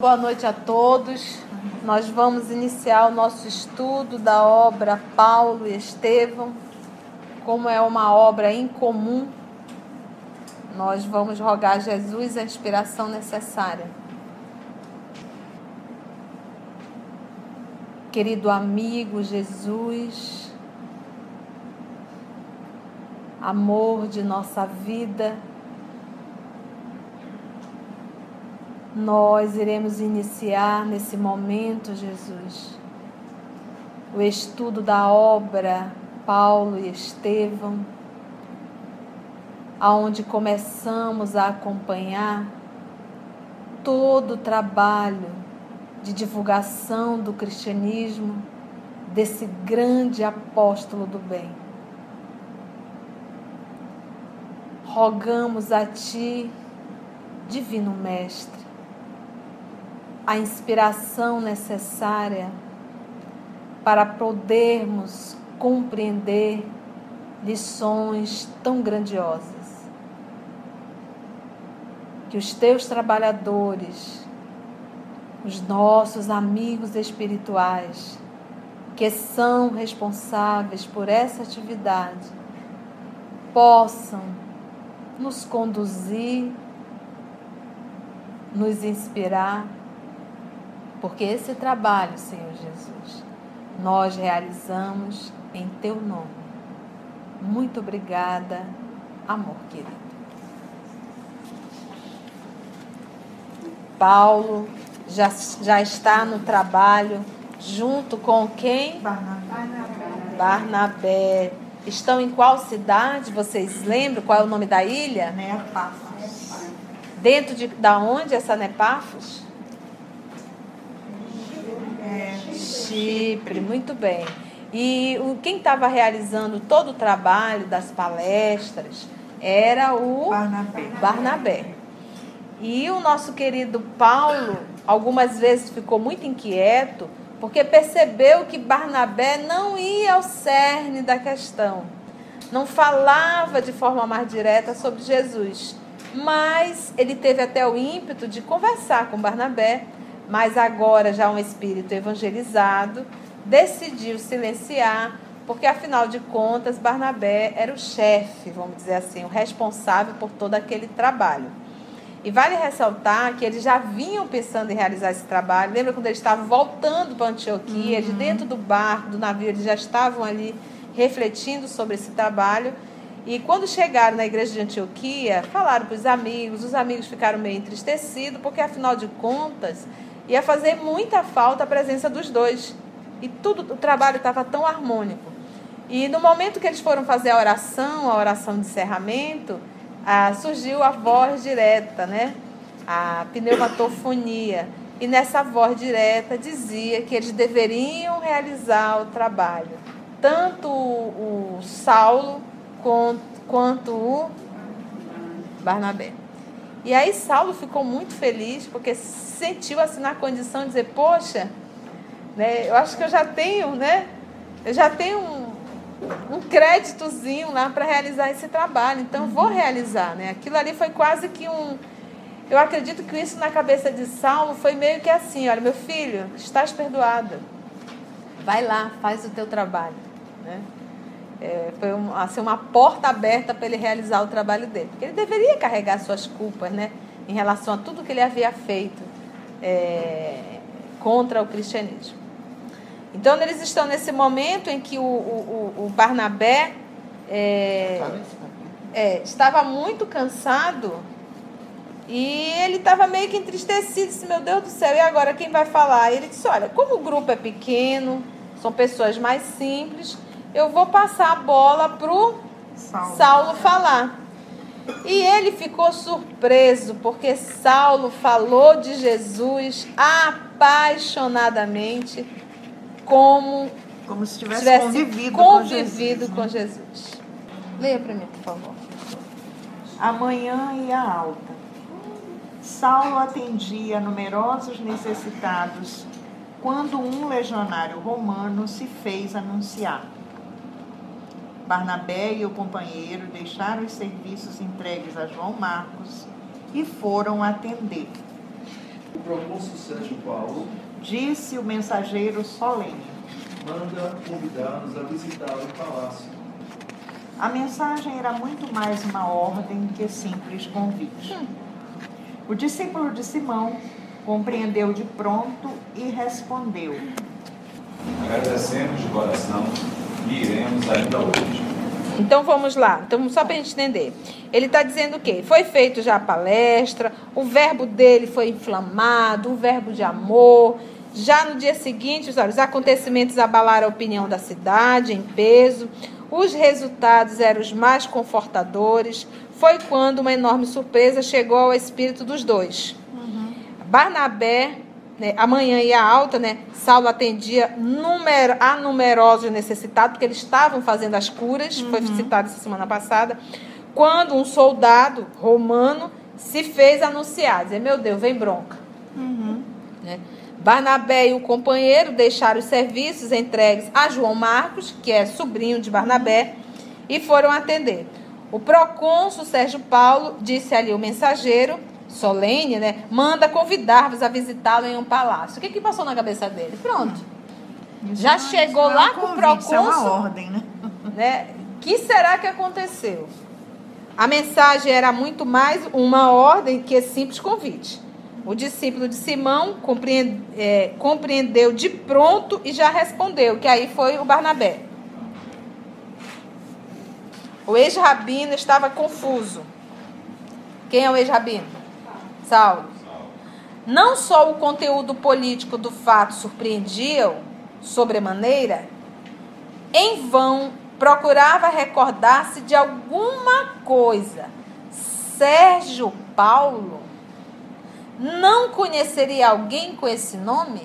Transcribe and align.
Boa 0.00 0.16
noite 0.16 0.46
a 0.46 0.52
todos. 0.54 1.38
Nós 1.82 2.08
vamos 2.08 2.50
iniciar 2.50 3.06
o 3.06 3.14
nosso 3.14 3.48
estudo 3.48 4.18
da 4.18 4.42
obra 4.44 5.00
Paulo 5.16 5.66
e 5.66 5.74
Estevão. 5.74 6.52
Como 7.42 7.70
é 7.70 7.80
uma 7.80 8.14
obra 8.14 8.52
incomum, 8.52 9.26
nós 10.76 11.06
vamos 11.06 11.40
rogar 11.40 11.76
a 11.76 11.78
Jesus 11.78 12.36
a 12.36 12.42
inspiração 12.42 13.08
necessária. 13.08 13.86
Querido 18.12 18.50
amigo 18.50 19.22
Jesus, 19.22 20.52
amor 23.40 24.06
de 24.06 24.22
nossa 24.22 24.66
vida, 24.66 25.34
nós 29.00 29.56
iremos 29.56 30.00
iniciar 30.00 30.84
nesse 30.84 31.16
momento, 31.16 31.94
Jesus, 31.94 32.78
o 34.14 34.20
estudo 34.20 34.82
da 34.82 35.08
obra 35.08 35.92
Paulo 36.26 36.78
e 36.78 36.88
Estevão, 36.88 37.84
aonde 39.78 40.22
começamos 40.22 41.34
a 41.34 41.48
acompanhar 41.48 42.46
todo 43.82 44.34
o 44.34 44.36
trabalho 44.36 45.30
de 46.02 46.12
divulgação 46.12 47.18
do 47.18 47.32
cristianismo 47.32 48.42
desse 49.14 49.46
grande 49.64 50.22
apóstolo 50.22 51.06
do 51.06 51.18
bem. 51.18 51.50
Rogamos 54.84 55.72
a 55.72 55.86
Ti, 55.86 56.50
Divino 57.48 57.92
Mestre, 57.92 58.59
a 60.30 60.38
inspiração 60.38 61.40
necessária 61.40 62.52
para 63.82 64.06
podermos 64.06 65.36
compreender 65.58 66.64
lições 67.42 68.48
tão 68.62 68.80
grandiosas. 68.80 69.88
Que 72.28 72.38
os 72.38 72.54
teus 72.54 72.86
trabalhadores, 72.86 74.24
os 75.44 75.60
nossos 75.66 76.30
amigos 76.30 76.94
espirituais, 76.94 78.16
que 78.94 79.10
são 79.10 79.70
responsáveis 79.70 80.86
por 80.86 81.08
essa 81.08 81.42
atividade, 81.42 82.28
possam 83.52 84.22
nos 85.18 85.44
conduzir, 85.44 86.52
nos 88.54 88.84
inspirar 88.84 89.79
porque 91.00 91.24
esse 91.24 91.54
trabalho, 91.54 92.18
Senhor 92.18 92.52
Jesus, 92.52 93.24
nós 93.82 94.16
realizamos 94.16 95.32
em 95.54 95.68
Teu 95.80 95.96
nome. 95.96 96.40
Muito 97.40 97.80
obrigada, 97.80 98.66
amor 99.26 99.56
querido. 99.70 100.00
Paulo 103.98 104.68
já, 105.08 105.30
já 105.62 105.80
está 105.80 106.24
no 106.24 106.40
trabalho 106.40 107.24
junto 107.58 108.16
com 108.16 108.48
quem? 108.48 109.00
Barnabé. 109.00 110.36
Barnabé. 110.36 111.52
Estão 111.86 112.20
em 112.20 112.30
qual 112.30 112.58
cidade? 112.58 113.32
Vocês 113.32 113.84
lembram 113.84 114.22
qual 114.22 114.40
é 114.40 114.42
o 114.42 114.46
nome 114.46 114.66
da 114.66 114.84
ilha? 114.84 115.30
Nepafos. 115.32 116.10
Dentro 117.18 117.54
de 117.54 117.68
da 117.68 117.98
onde 117.98 118.34
essa 118.34 118.56
Nepafos? 118.56 119.42
Chipre, 122.90 123.60
muito 123.60 123.94
bem. 123.94 124.26
E 124.72 125.16
o, 125.20 125.36
quem 125.36 125.58
estava 125.58 125.86
realizando 125.86 126.58
todo 126.58 126.90
o 126.90 126.94
trabalho 126.94 127.66
das 127.66 127.92
palestras 127.92 129.06
era 129.40 129.94
o 129.94 130.30
Barnabé. 130.30 130.82
Barnabé. 131.00 131.64
E 132.60 132.90
o 132.90 133.00
nosso 133.00 133.32
querido 133.32 133.80
Paulo, 133.96 134.58
algumas 134.86 135.38
vezes 135.38 135.70
ficou 135.70 135.98
muito 135.98 136.26
inquieto, 136.26 137.08
porque 137.40 137.64
percebeu 137.64 138.44
que 138.44 138.58
Barnabé 138.58 139.38
não 139.38 139.78
ia 139.78 140.14
ao 140.14 140.22
cerne 140.22 141.00
da 141.00 141.18
questão, 141.18 141.84
não 142.52 142.66
falava 142.66 143.62
de 143.62 143.72
forma 143.72 144.06
mais 144.06 144.28
direta 144.28 144.74
sobre 144.74 145.02
Jesus. 145.02 145.76
Mas 146.12 146.92
ele 146.98 147.14
teve 147.14 147.40
até 147.40 147.66
o 147.66 147.76
ímpeto 147.76 148.26
de 148.26 148.42
conversar 148.42 149.10
com 149.10 149.16
Barnabé 149.16 149.84
mas 150.30 150.56
agora 150.56 151.12
já 151.12 151.28
um 151.28 151.38
espírito 151.38 151.92
evangelizado, 151.92 153.04
decidiu 153.44 154.16
silenciar, 154.16 155.18
porque 155.44 155.66
afinal 155.66 156.06
de 156.06 156.20
contas 156.20 156.78
Barnabé 156.78 157.52
era 157.56 157.74
o 157.74 157.78
chefe, 157.78 158.50
vamos 158.50 158.76
dizer 158.76 158.94
assim, 158.94 159.24
o 159.24 159.28
responsável 159.28 160.14
por 160.20 160.30
todo 160.30 160.54
aquele 160.54 160.86
trabalho. 160.86 161.50
E 162.22 162.30
vale 162.30 162.54
ressaltar 162.54 163.34
que 163.36 163.44
eles 163.44 163.62
já 163.62 163.78
vinham 163.78 164.28
pensando 164.28 164.70
em 164.70 164.74
realizar 164.76 165.10
esse 165.10 165.24
trabalho. 165.24 165.72
Lembra 165.72 165.92
quando 165.92 166.06
eles 166.06 166.18
estavam 166.18 166.44
voltando 166.44 167.16
para 167.16 167.28
Antioquia, 167.28 167.98
uhum. 167.98 168.04
de 168.04 168.12
dentro 168.12 168.46
do 168.46 168.56
barco, 168.56 169.08
do 169.08 169.18
navio, 169.18 169.48
eles 169.48 169.64
já 169.64 169.74
estavam 169.74 170.22
ali 170.22 170.54
refletindo 170.94 171.66
sobre 171.66 171.94
esse 171.94 172.10
trabalho. 172.10 172.72
E 173.26 173.38
quando 173.38 173.66
chegaram 173.66 174.16
na 174.16 174.26
igreja 174.26 174.52
de 174.52 174.60
Antioquia, 174.60 175.42
falaram 175.50 175.86
para 175.86 175.94
os 175.94 176.06
amigos, 176.06 176.62
os 176.62 176.74
amigos 176.74 177.06
ficaram 177.06 177.38
meio 177.38 177.56
entristecidos, 177.56 178.40
porque 178.40 178.60
afinal 178.60 178.94
de 178.94 179.08
contas, 179.08 179.86
ia 180.30 180.42
fazer 180.42 180.76
muita 180.76 181.24
falta 181.24 181.64
a 181.64 181.66
presença 181.66 182.08
dos 182.08 182.30
dois. 182.30 182.74
E 183.20 183.28
tudo, 183.28 183.74
o 183.74 183.76
trabalho 183.76 184.18
estava 184.18 184.44
tão 184.44 184.64
harmônico. 184.64 185.30
E 185.88 186.06
no 186.06 186.20
momento 186.20 186.60
que 186.60 186.66
eles 186.68 186.80
foram 186.80 187.04
fazer 187.04 187.30
a 187.30 187.36
oração, 187.36 188.08
a 188.08 188.16
oração 188.16 188.54
de 188.54 188.60
encerramento, 188.60 189.58
ah, 190.06 190.32
surgiu 190.34 190.84
a 190.84 190.90
voz 190.90 191.42
direta, 191.42 192.06
né? 192.06 192.34
A 192.86 193.26
pneumatofonia. 193.32 194.68
E 195.00 195.08
nessa 195.08 195.42
voz 195.42 195.76
direta 195.76 196.38
dizia 196.38 197.02
que 197.02 197.14
eles 197.14 197.32
deveriam 197.32 198.20
realizar 198.20 199.02
o 199.02 199.06
trabalho. 199.06 199.78
Tanto 200.20 200.68
o, 200.68 201.58
Saulo 201.62 202.40
quanto 203.48 203.92
o 203.92 204.30
Barnabé. 205.60 206.19
E 206.84 206.94
aí 206.94 207.12
Saulo 207.12 207.52
ficou 207.52 207.84
muito 207.84 208.14
feliz 208.14 208.66
porque 208.66 208.94
sentiu 208.94 209.78
assim 209.80 210.00
na 210.00 210.14
condição 210.14 210.62
de 210.62 210.68
dizer, 210.68 210.86
poxa, 210.94 211.50
né, 212.36 212.68
eu 212.68 212.76
acho 212.76 212.96
que 212.96 213.02
eu 213.02 213.08
já 213.08 213.24
tenho, 213.24 213.74
né? 213.74 214.06
Eu 214.64 214.72
já 214.72 214.88
tenho 214.88 215.18
um, 215.18 216.36
um 216.36 216.40
créditozinho 216.40 217.52
lá 217.52 217.68
para 217.68 217.84
realizar 217.84 218.30
esse 218.30 218.48
trabalho, 218.48 219.00
então 219.00 219.26
vou 219.26 219.44
uhum. 219.44 219.54
realizar, 219.54 220.14
né? 220.16 220.30
Aquilo 220.30 220.56
ali 220.56 220.74
foi 220.74 220.90
quase 220.90 221.28
que 221.28 221.48
um 221.48 221.78
eu 222.50 222.58
acredito 222.58 223.04
que 223.04 223.16
isso 223.16 223.38
na 223.38 223.48
cabeça 223.48 223.92
de 223.92 224.06
Saulo 224.06 224.56
foi 224.56 224.74
meio 224.74 225.00
que 225.00 225.08
assim, 225.08 225.48
olha, 225.48 225.60
meu 225.60 225.72
filho, 225.72 226.28
estás 226.34 226.72
perdoado. 226.72 227.36
Vai 228.44 228.66
lá, 228.66 228.90
faz 229.00 229.24
o 229.24 229.30
teu 229.30 229.46
trabalho, 229.46 229.94
né? 230.44 230.60
É, 231.40 231.72
foi 231.80 231.94
um, 231.94 232.14
assim, 232.14 232.40
uma 232.40 232.58
porta 232.58 233.08
aberta 233.08 233.54
para 233.54 233.66
ele 233.66 233.76
realizar 233.76 234.22
o 234.22 234.26
trabalho 234.26 234.66
dele. 234.66 234.88
Porque 234.90 235.06
ele 235.06 235.14
deveria 235.14 235.56
carregar 235.56 235.98
suas 235.98 236.26
culpas 236.26 236.70
né, 236.70 236.90
em 237.26 237.32
relação 237.32 237.74
a 237.74 237.78
tudo 237.78 238.02
que 238.02 238.12
ele 238.12 238.20
havia 238.20 238.52
feito 238.52 239.02
é, 239.62 240.58
contra 240.98 241.40
o 241.42 241.46
cristianismo. 241.46 242.18
Então, 243.14 243.40
eles 243.40 243.60
estão 243.62 243.86
nesse 243.86 244.12
momento 244.12 244.68
em 244.68 244.80
que 244.80 244.98
o, 244.98 245.02
o, 245.02 245.74
o 245.86 245.88
Barnabé 245.88 246.72
é, 247.28 248.02
é, 248.92 249.22
estava 249.22 249.62
muito 249.64 250.04
cansado 250.04 251.00
e 252.06 252.52
ele 252.64 252.76
estava 252.76 253.06
meio 253.06 253.28
que 253.30 253.36
entristecido. 253.36 254.08
Disse: 254.08 254.26
Meu 254.26 254.40
Deus 254.40 254.62
do 254.62 254.68
céu, 254.68 254.94
e 254.94 255.00
agora 255.00 255.32
quem 255.32 255.50
vai 255.50 255.64
falar? 255.64 256.12
E 256.12 256.18
ele 256.18 256.28
disse: 256.28 256.46
Olha, 256.46 256.68
como 256.68 256.96
o 256.96 256.98
grupo 256.98 257.30
é 257.32 257.36
pequeno, 257.36 258.22
são 258.60 258.70
pessoas 258.70 259.16
mais 259.16 259.42
simples 259.42 260.18
eu 260.54 260.70
vou 260.70 260.86
passar 260.86 261.32
a 261.32 261.36
bola 261.36 261.90
pro 261.90 262.34
Saulo. 262.74 263.16
Saulo 263.16 263.54
falar. 263.56 264.18
E 265.04 265.12
ele 265.12 265.52
ficou 265.52 265.92
surpreso, 265.92 266.94
porque 266.96 267.36
Saulo 267.36 268.10
falou 268.10 268.80
de 268.80 268.96
Jesus 268.96 269.86
apaixonadamente, 269.96 272.26
como 273.04 273.70
Como 274.06 274.26
se 274.26 274.40
tivesse, 274.40 274.62
tivesse 274.62 274.86
convivido, 274.86 275.36
convivido 275.36 276.26
com 276.28 276.34
com 276.36 276.48
Jesus. 276.48 276.80
Jesus. 276.92 277.20
Leia 277.78 278.00
para 278.00 278.14
mim, 278.14 278.26
por 278.26 278.42
favor. 278.42 278.74
Amanhã 279.98 280.72
ia 280.86 281.00
alta. 281.00 281.60
Saulo 282.62 283.18
atendia 283.18 283.98
a 283.98 284.00
numerosos 284.00 284.80
necessitados 284.80 286.06
quando 286.60 286.98
um 286.98 287.28
legionário 287.28 288.00
romano 288.00 288.66
se 288.66 288.86
fez 288.86 289.36
anunciar. 289.36 290.02
Barnabé 291.70 292.34
e 292.34 292.44
o 292.44 292.50
companheiro 292.50 293.28
deixaram 293.28 293.84
os 293.84 293.92
serviços 293.92 294.60
entregues 294.60 295.16
a 295.16 295.28
João 295.28 295.52
Marcos 295.52 296.26
e 296.74 296.84
foram 296.84 297.44
atender. 297.44 298.08
O 299.14 299.20
procônsul 299.20 299.76
Sérgio 299.76 300.16
Paulo 300.24 300.66
Disse 301.00 301.56
o 301.56 301.62
mensageiro 301.62 302.44
solene. 302.44 303.06
manda 303.64 304.16
convidar-nos 304.28 304.98
a 304.98 305.02
visitá-lo 305.04 305.62
em 305.62 305.68
palácio. 305.68 306.26
A 307.38 307.48
mensagem 307.48 308.18
era 308.18 308.32
muito 308.32 308.74
mais 308.74 309.04
uma 309.04 309.28
ordem 309.28 309.88
que 309.96 310.08
simples 310.08 310.66
convite. 310.66 311.38
O 312.48 312.54
discípulo 312.56 313.12
de 313.12 313.22
Simão 313.22 313.76
compreendeu 314.26 314.92
de 314.92 315.04
pronto 315.04 315.70
e 315.94 316.10
respondeu: 316.10 317.00
Agradecemos 318.24 319.00
de 319.00 319.08
coração 319.10 319.64
e 320.28 320.42
iremos 320.42 320.90
ainda 320.90 321.18
hoje. 321.18 321.70
Então 322.18 322.42
vamos 322.42 322.76
lá. 322.76 323.02
Então, 323.06 323.28
só 323.30 323.44
para 323.44 323.54
a 323.54 323.56
gente 323.56 323.72
entender. 323.72 324.12
Ele 324.52 324.66
está 324.66 324.82
dizendo 324.82 325.16
o 325.16 325.20
quê? 325.20 325.42
Foi 325.46 325.64
feito 325.64 326.02
já 326.02 326.16
a 326.16 326.20
palestra, 326.20 327.12
o 327.34 327.44
verbo 327.44 327.86
dele 327.86 328.26
foi 328.26 328.48
inflamado, 328.48 329.52
o 329.52 329.56
verbo 329.56 329.92
de 329.92 330.02
amor. 330.02 330.78
Já 331.14 331.44
no 331.46 331.56
dia 331.56 331.74
seguinte, 331.74 332.30
os, 332.30 332.36
olha, 332.36 332.50
os 332.50 332.58
acontecimentos 332.58 333.38
abalaram 333.38 333.86
a 333.86 333.90
opinião 333.90 334.28
da 334.28 334.38
cidade 334.38 335.12
em 335.12 335.22
peso. 335.22 335.88
Os 336.30 336.52
resultados 336.52 337.40
eram 337.40 337.60
os 337.60 337.72
mais 337.72 338.06
confortadores. 338.06 339.26
Foi 339.56 339.78
quando 339.88 340.20
uma 340.20 340.32
enorme 340.32 340.66
surpresa 340.66 341.22
chegou 341.22 341.58
ao 341.58 341.74
espírito 341.74 342.24
dos 342.24 342.44
dois. 342.44 342.94
Barnabé, 343.86 344.76
né, 345.20 345.34
amanhã 345.36 345.78
ia 345.80 346.02
alta, 346.02 346.38
né? 346.38 346.60
Saulo 346.72 347.06
atendia 347.06 347.74
numer, 347.76 348.56
a 348.58 348.76
numerosos 348.76 349.50
necessitados, 349.50 350.12
porque 350.12 350.24
eles 350.24 350.38
estavam 350.38 350.80
fazendo 350.80 351.14
as 351.14 351.28
curas, 351.28 351.78
foi 351.78 352.00
citado 352.00 352.48
essa 352.48 352.58
semana 352.58 352.86
passada, 352.86 353.38
quando 353.94 354.34
um 354.34 354.46
soldado 354.46 355.26
romano 355.38 356.10
se 356.38 356.64
fez 356.64 357.02
anunciar, 357.02 357.64
dizer, 357.64 357.80
meu 357.80 357.98
Deus, 357.98 358.18
vem 358.18 358.34
bronca. 358.34 358.78
Né? 360.02 360.18
Barnabé 360.58 361.28
e 361.28 361.34
o 361.34 361.40
companheiro 361.40 362.12
deixaram 362.12 362.58
os 362.58 362.64
serviços 362.64 363.30
entregues 363.30 363.90
a 363.92 364.08
João 364.08 364.34
Marcos, 364.34 364.94
que 365.02 365.12
é 365.12 365.26
sobrinho 365.26 365.82
de 365.82 365.90
Barnabé, 365.90 366.54
e 367.10 367.20
foram 367.20 367.50
atender. 367.50 368.06
O 368.50 368.58
procônsul 368.58 369.44
Sérgio 369.44 369.80
Paulo 369.80 370.38
disse 370.40 370.74
ali 370.74 370.94
o 370.94 370.98
mensageiro, 370.98 371.78
solene, 372.10 372.78
né? 372.78 373.04
Manda 373.10 373.48
convidar-vos 373.48 374.22
a 374.22 374.28
visitá-lo 374.28 374.86
em 374.86 374.96
um 374.96 375.04
palácio. 375.04 375.58
O 375.58 375.60
que, 375.60 375.68
que 375.70 375.80
passou 375.80 376.04
na 376.04 376.14
cabeça 376.14 376.48
dele? 376.50 376.78
Pronto. 376.82 377.20
Isso 378.12 378.22
Já 378.22 378.30
não 378.30 378.36
é- 378.36 378.48
chegou 378.48 378.90
é 378.90 378.94
lá 378.94 379.10
um 379.10 379.14
com 379.14 379.26
o 379.26 379.58
Isso 379.58 379.74
é 379.74 379.80
uma 379.80 380.10
ordem, 380.10 380.50
né? 380.50 380.62
né? 381.16 381.46
Que 381.80 381.98
será 381.98 382.36
que 382.38 382.46
aconteceu? 382.46 383.28
A 384.16 384.26
mensagem 384.26 384.92
era 384.92 385.12
muito 385.12 385.46
mais 385.46 385.82
uma 385.92 386.30
ordem 386.30 386.82
que 386.82 387.00
simples 387.00 387.40
convite. 387.40 388.00
O 388.44 388.54
discípulo 388.54 389.06
de 389.08 389.14
Simão 389.14 389.74
compreende- 389.82 390.42
é, 390.58 390.92
compreendeu 390.98 391.72
de 391.72 391.88
pronto 391.90 392.60
e 392.64 392.72
já 392.72 392.90
respondeu, 392.90 393.58
que 393.58 393.68
aí 393.68 393.88
foi 393.94 394.18
o 394.18 394.24
Barnabé. 394.24 394.80
O 397.66 397.76
ex-rabino 397.76 398.54
estava 398.54 398.90
confuso. 398.90 399.62
Quem 400.88 401.04
é 401.04 401.10
o 401.10 401.16
ex-rabino? 401.16 401.79
Saulo. 402.50 402.86
Não 403.86 404.16
só 404.16 404.50
o 404.50 404.54
conteúdo 404.56 405.14
político 405.14 405.78
do 405.78 405.88
fato 405.88 406.34
surpreendia-o 406.34 407.36
sobremaneira, 407.80 408.88
em 409.94 410.28
vão 410.28 410.72
procurava 410.98 411.68
recordar-se 411.68 412.60
de 412.62 412.74
alguma 412.74 413.76
coisa. 413.84 414.50
Sérgio 414.90 416.12
Paulo 416.34 417.00
não 418.18 418.70
conheceria 418.70 419.50
alguém 419.50 419.94
com 419.94 420.08
esse 420.08 420.36
nome? 420.36 420.82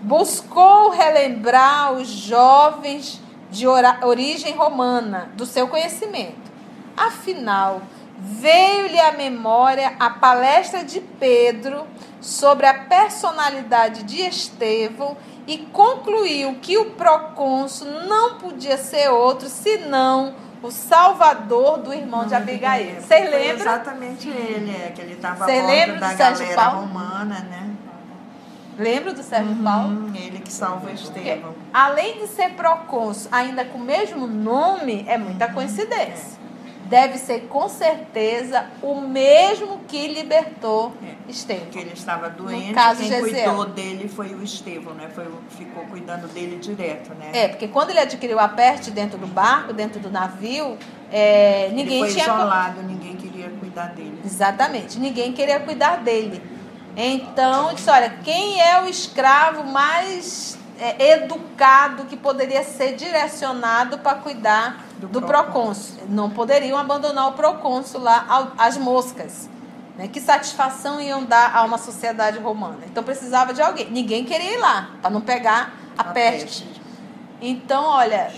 Buscou 0.00 0.90
relembrar 0.90 1.92
os 1.92 2.08
jovens 2.08 3.20
de 3.50 3.66
origem 3.66 4.54
romana 4.54 5.28
do 5.34 5.44
seu 5.44 5.66
conhecimento. 5.66 6.48
Afinal, 6.96 7.82
veio-lhe 8.18 8.98
à 8.98 9.12
memória 9.12 9.94
a 9.98 10.10
palestra 10.10 10.84
de 10.84 11.00
Pedro 11.00 11.86
sobre 12.20 12.66
a 12.66 12.74
personalidade 12.74 14.02
de 14.02 14.22
Estevão 14.22 15.16
e 15.46 15.58
concluiu 15.58 16.56
que 16.60 16.76
o 16.76 16.90
procônsul 16.90 17.86
não 18.06 18.38
podia 18.38 18.76
ser 18.76 19.08
outro 19.08 19.48
senão 19.48 20.34
o 20.62 20.70
salvador 20.70 21.78
do 21.78 21.94
irmão 21.94 22.26
de 22.26 22.34
Abigail. 22.34 23.00
Vocês 23.00 23.06
Foi 23.06 23.20
lembram? 23.38 23.60
Exatamente 23.60 24.28
ele, 24.28 24.70
é, 24.72 24.90
que 24.90 25.00
ele 25.00 25.14
estava 25.14 25.46
lembra 25.46 26.00
da 26.00 26.08
do 26.10 26.16
Sérgio 26.16 26.46
galera 26.46 26.62
Paulo? 26.62 26.80
romana, 26.80 27.40
né? 27.48 27.70
Lembra 28.76 29.12
do 29.12 29.22
Sérgio 29.22 29.56
Paulo? 29.56 29.88
Hum, 29.88 30.12
ele 30.14 30.38
que 30.40 30.52
salva 30.52 30.88
Porque, 30.88 30.94
Estevão. 30.94 31.54
além 31.72 32.18
de 32.18 32.28
ser 32.28 32.50
procônsul, 32.50 33.28
ainda 33.32 33.64
com 33.64 33.78
o 33.78 33.80
mesmo 33.80 34.26
nome, 34.26 35.04
é 35.08 35.16
muita 35.18 35.48
coincidência. 35.52 36.38
Deve 36.88 37.18
ser 37.18 37.48
com 37.48 37.68
certeza 37.68 38.66
o 38.82 38.98
mesmo 39.00 39.80
que 39.86 40.08
libertou 40.08 40.92
É. 41.02 41.30
Estevão. 41.30 41.66
Que 41.66 41.78
ele 41.80 41.92
estava 41.92 42.30
doente, 42.30 42.72
caso, 42.72 43.00
quem 43.00 43.08
Gesiel. 43.08 43.54
cuidou 43.54 43.66
dele 43.74 44.08
foi 44.08 44.34
o 44.34 44.42
Estevão, 44.42 44.94
né? 44.94 45.08
Foi, 45.14 45.24
o- 45.26 45.38
ficou 45.50 45.84
cuidando 45.84 46.26
dele 46.28 46.56
direto, 46.58 47.10
né? 47.14 47.30
É, 47.34 47.48
porque 47.48 47.68
quando 47.68 47.90
ele 47.90 48.00
adquiriu 48.00 48.38
a 48.38 48.48
peste 48.48 48.90
dentro 48.90 49.18
do 49.18 49.26
barco, 49.26 49.72
dentro 49.74 50.00
do 50.00 50.10
navio, 50.10 50.78
é, 51.12 51.68
ninguém 51.74 51.98
ele 52.02 52.10
foi 52.12 52.22
tinha. 52.22 52.34
isolado, 52.34 52.82
ninguém 52.82 53.16
queria 53.16 53.50
cuidar 53.50 53.88
dele. 53.94 54.18
Exatamente, 54.24 54.98
ninguém 54.98 55.32
queria 55.32 55.60
cuidar 55.60 55.96
dele. 55.98 56.42
Então, 56.96 57.72
disse, 57.74 57.88
olha, 57.90 58.10
quem 58.24 58.60
é 58.60 58.82
o 58.82 58.86
escravo 58.88 59.62
mais 59.64 60.57
é, 60.78 61.12
educado 61.14 62.04
que 62.04 62.16
poderia 62.16 62.62
ser 62.62 62.94
direcionado 62.94 63.98
para 63.98 64.14
cuidar 64.16 64.84
do, 64.98 65.08
Do 65.08 65.22
procônsul? 65.22 65.96
Não 66.08 66.30
poderiam 66.30 66.78
abandonar 66.78 67.28
o 67.28 67.32
procônsul 67.32 68.00
lá 68.00 68.24
ao- 68.28 68.52
às 68.56 68.76
moscas. 68.76 69.48
Né? 69.96 70.06
Que 70.08 70.20
satisfação 70.20 71.00
iam 71.00 71.24
dar 71.24 71.54
a 71.56 71.64
uma 71.64 71.78
sociedade 71.78 72.38
romana? 72.38 72.78
Então 72.86 73.02
precisava 73.02 73.52
de 73.52 73.60
alguém. 73.60 73.90
Ninguém 73.90 74.24
queria 74.24 74.54
ir 74.54 74.58
lá 74.58 74.90
para 75.02 75.10
não 75.10 75.20
pegar 75.20 75.74
a, 75.96 76.02
A 76.02 76.04
peste. 76.04 76.62
peste. 76.64 76.80
Então, 77.40 77.84
olha, 77.84 78.32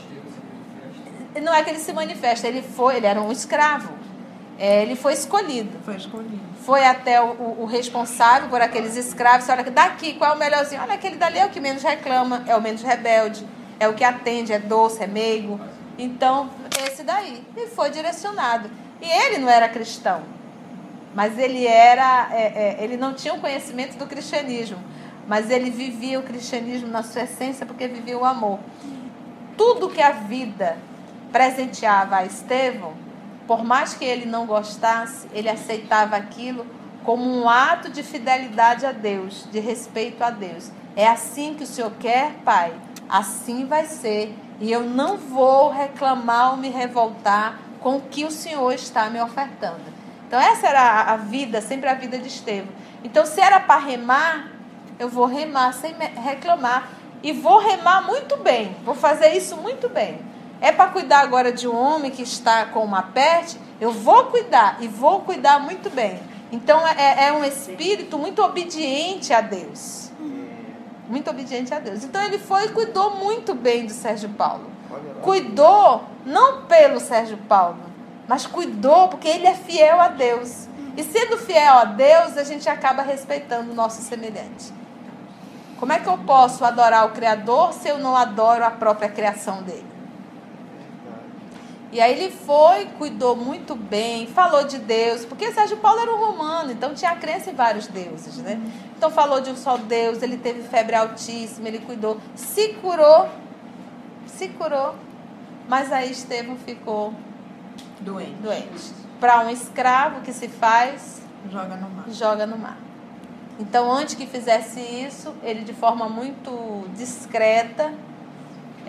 não 1.43 1.55
é 1.55 1.63
que 1.63 1.71
ele 1.71 1.79
se 1.79 1.93
manifesta, 1.93 2.47
ele 2.49 2.63
foi, 2.63 2.97
ele 2.97 3.07
era 3.07 3.21
um 3.21 3.31
escravo. 3.31 3.91
É, 4.59 4.83
ele 4.83 4.95
foi 4.95 5.15
escolhido 5.15 5.79
Foi 5.85 5.97
escolhido. 5.97 6.39
Foi 6.71 6.87
até 6.87 7.21
o, 7.21 7.63
o- 7.63 7.65
responsável 7.67 8.49
por 8.49 8.61
aqueles 8.63 8.95
escravos. 8.95 9.49
Olha, 9.49 9.65
daqui, 9.65 10.15
qual 10.15 10.31
é 10.31 10.37
o 10.37 10.39
melhorzinho? 10.39 10.81
Olha, 10.81 10.95
aquele 10.95 11.17
dali 11.17 11.37
é 11.37 11.45
o 11.45 11.49
que 11.51 11.59
menos 11.59 11.83
reclama, 11.83 12.45
é 12.47 12.55
o 12.55 12.61
menos 12.63 12.81
rebelde, 12.81 13.45
é 13.81 13.89
o 13.89 13.93
que 13.95 14.05
atende, 14.05 14.53
é 14.53 14.59
doce, 14.61 15.03
é 15.03 15.07
meigo. 15.09 15.61
Então, 15.99 16.49
esse 16.87 17.03
daí. 17.03 17.45
E 17.57 17.67
foi 17.67 17.91
direcionado. 17.91 18.71
E 19.03 19.11
ele 19.11 19.39
não 19.39 19.49
era 19.49 19.69
cristão, 19.69 20.23
mas 21.13 21.37
ele 21.37 21.67
era, 21.67 22.29
é, 22.31 22.77
é, 22.79 22.85
ele 22.85 22.97
não 22.97 23.15
tinha 23.15 23.35
o 23.35 23.41
conhecimento 23.41 23.97
do 23.99 24.07
cristianismo, 24.07 24.79
mas 25.27 25.51
ele 25.51 25.71
vivia 25.71 26.21
o 26.21 26.23
cristianismo 26.23 26.87
na 26.87 27.03
sua 27.03 27.23
essência 27.23 27.67
porque 27.67 27.89
vivia 27.89 28.17
o 28.17 28.25
amor. 28.25 28.61
Tudo 29.57 29.89
que 29.91 30.01
a 30.01 30.13
vida 30.13 30.77
presenteava 31.33 32.19
a 32.19 32.25
Estevão, 32.25 32.93
por 33.51 33.65
mais 33.65 33.95
que 33.95 34.05
ele 34.05 34.27
não 34.27 34.47
gostasse, 34.47 35.27
ele 35.33 35.49
aceitava 35.49 36.15
aquilo 36.15 36.65
como 37.03 37.25
um 37.25 37.49
ato 37.49 37.91
de 37.91 38.01
fidelidade 38.01 38.87
a 38.87 38.93
Deus, 38.93 39.45
de 39.51 39.59
respeito 39.59 40.23
a 40.23 40.31
Deus. 40.31 40.71
É 40.95 41.09
assim 41.09 41.55
que 41.55 41.65
o 41.65 41.67
Senhor 41.67 41.91
quer, 41.99 42.35
Pai? 42.45 42.73
Assim 43.09 43.67
vai 43.67 43.87
ser. 43.87 44.33
E 44.61 44.71
eu 44.71 44.85
não 44.85 45.17
vou 45.17 45.69
reclamar 45.69 46.53
ou 46.53 46.59
me 46.59 46.69
revoltar 46.69 47.59
com 47.81 47.97
o 47.97 48.03
que 48.03 48.25
o 48.25 48.31
Senhor 48.31 48.73
está 48.73 49.11
me 49.11 49.21
ofertando. 49.21 49.83
Então, 50.29 50.39
essa 50.39 50.69
era 50.69 51.01
a- 51.13 51.17
vida, 51.17 51.61
sempre 51.61 51.89
a 51.89 51.95
vida 51.95 52.19
de 52.19 52.29
Estevão. 52.29 52.73
Então, 53.03 53.27
se 53.27 53.41
era 53.41 53.59
para 53.59 53.81
remar, 53.81 54.53
eu 54.97 55.09
vou 55.09 55.27
remar 55.27 55.75
sem 55.75 55.93
reclamar. 56.23 56.89
E 57.21 57.33
vou 57.33 57.59
remar 57.59 58.03
muito 58.03 58.37
bem. 58.37 58.77
Vou 58.85 58.95
fazer 58.95 59.37
isso 59.37 59.57
muito 59.57 59.89
bem. 59.89 60.21
É 60.61 60.71
para 60.71 60.91
cuidar 60.91 61.21
agora 61.21 61.51
de 61.51 61.67
um 61.67 61.75
homem 61.75 62.11
que 62.11 62.23
está 62.23 62.67
com 62.67 62.85
uma 62.85 63.03
peste? 63.03 63.59
Eu 63.81 63.93
vou 63.93 64.25
cuidar 64.27 64.77
e 64.81 64.89
vou 64.89 65.21
cuidar 65.21 65.59
muito 65.59 65.89
bem. 65.89 66.21
Então 66.53 66.87
é, 66.87 67.29
é 67.29 67.33
um 67.33 67.45
espírito 67.45 68.19
muito 68.19 68.43
obediente 68.43 69.33
a 69.33 69.41
Deus. 69.41 70.11
muito 71.09 71.31
obediente 71.31 71.73
a 71.75 71.79
Deus. 71.79 72.05
Então 72.05 72.23
ele 72.23 72.39
foi 72.39 72.67
e 72.67 72.69
cuidou 72.69 73.17
muito 73.17 73.55
bem 73.55 73.87
do 73.87 73.93
Sérgio 73.93 74.29
Paulo. 74.31 74.71
Cuidou 75.23 76.05
não 76.25 76.63
pelo 76.63 77.01
Sérgio 77.01 77.37
Paulo, 77.49 77.81
mas 78.29 78.47
cuidou 78.47 79.09
porque 79.09 79.29
ele 79.29 79.47
é 79.47 79.55
fiel 79.55 80.01
a 80.01 80.09
Deus. 80.09 80.69
E 80.97 81.03
sendo 81.03 81.37
fiel 81.37 81.75
a 81.75 81.85
Deus, 81.85 82.37
a 82.37 82.45
gente 82.45 82.69
acaba 82.69 83.03
respeitando 83.03 83.73
o 83.73 83.75
nosso 83.75 84.03
semelhante. 84.03 84.73
Como 85.79 85.93
é 85.93 85.99
que 85.99 86.09
eu 86.09 86.19
posso 86.19 86.65
adorar 86.65 87.07
o 87.07 87.11
Criador 87.11 87.73
se 87.73 87.89
eu 87.89 87.99
não 87.99 88.15
adoro 88.15 88.65
a 88.65 88.71
própria 88.71 89.09
criação 89.09 89.63
dele? 89.63 89.90
E 91.93 92.01
aí 92.01 92.13
ele 92.13 92.31
foi, 92.31 92.87
cuidou 92.99 93.35
muito 93.35 93.75
bem, 93.75 94.27
falou 94.29 94.65
de 94.65 94.79
Deus, 94.79 95.25
porque 95.25 95.51
Sérgio 95.51 95.77
Paulo 95.79 96.01
era 96.01 96.15
um 96.15 96.19
romano, 96.19 96.71
então 96.71 96.95
tinha 96.95 97.17
crença 97.17 97.51
em 97.51 97.55
vários 97.55 97.89
deuses, 97.89 98.37
né? 98.39 98.61
Então 98.97 99.11
falou 99.11 99.41
de 99.41 99.51
um 99.51 99.57
só 99.57 99.77
Deus, 99.77 100.23
ele 100.23 100.37
teve 100.37 100.63
febre 100.63 100.95
altíssima, 100.95 101.67
ele 101.67 101.81
cuidou, 101.81 102.19
se 102.37 102.75
curou, 102.75 103.29
se 104.27 104.49
curou, 104.51 104.95
mas 105.69 105.91
aí 105.93 106.13
Estevão 106.13 106.57
ficou 106.57 107.13
Doente. 108.01 108.35
doente. 108.41 108.93
Para 109.19 109.41
um 109.41 109.51
escravo 109.51 110.21
que 110.21 110.33
se 110.33 110.47
faz, 110.49 111.21
Joga 111.51 111.75
no 111.77 111.91
mar. 111.91 112.05
joga 112.09 112.47
no 112.47 112.57
mar. 112.57 112.79
Então, 113.59 113.91
antes 113.93 114.15
que 114.15 114.27
fizesse 114.27 114.81
isso, 114.81 115.35
ele 115.43 115.63
de 115.63 115.75
forma 115.75 116.09
muito 116.09 116.85
discreta 116.97 117.93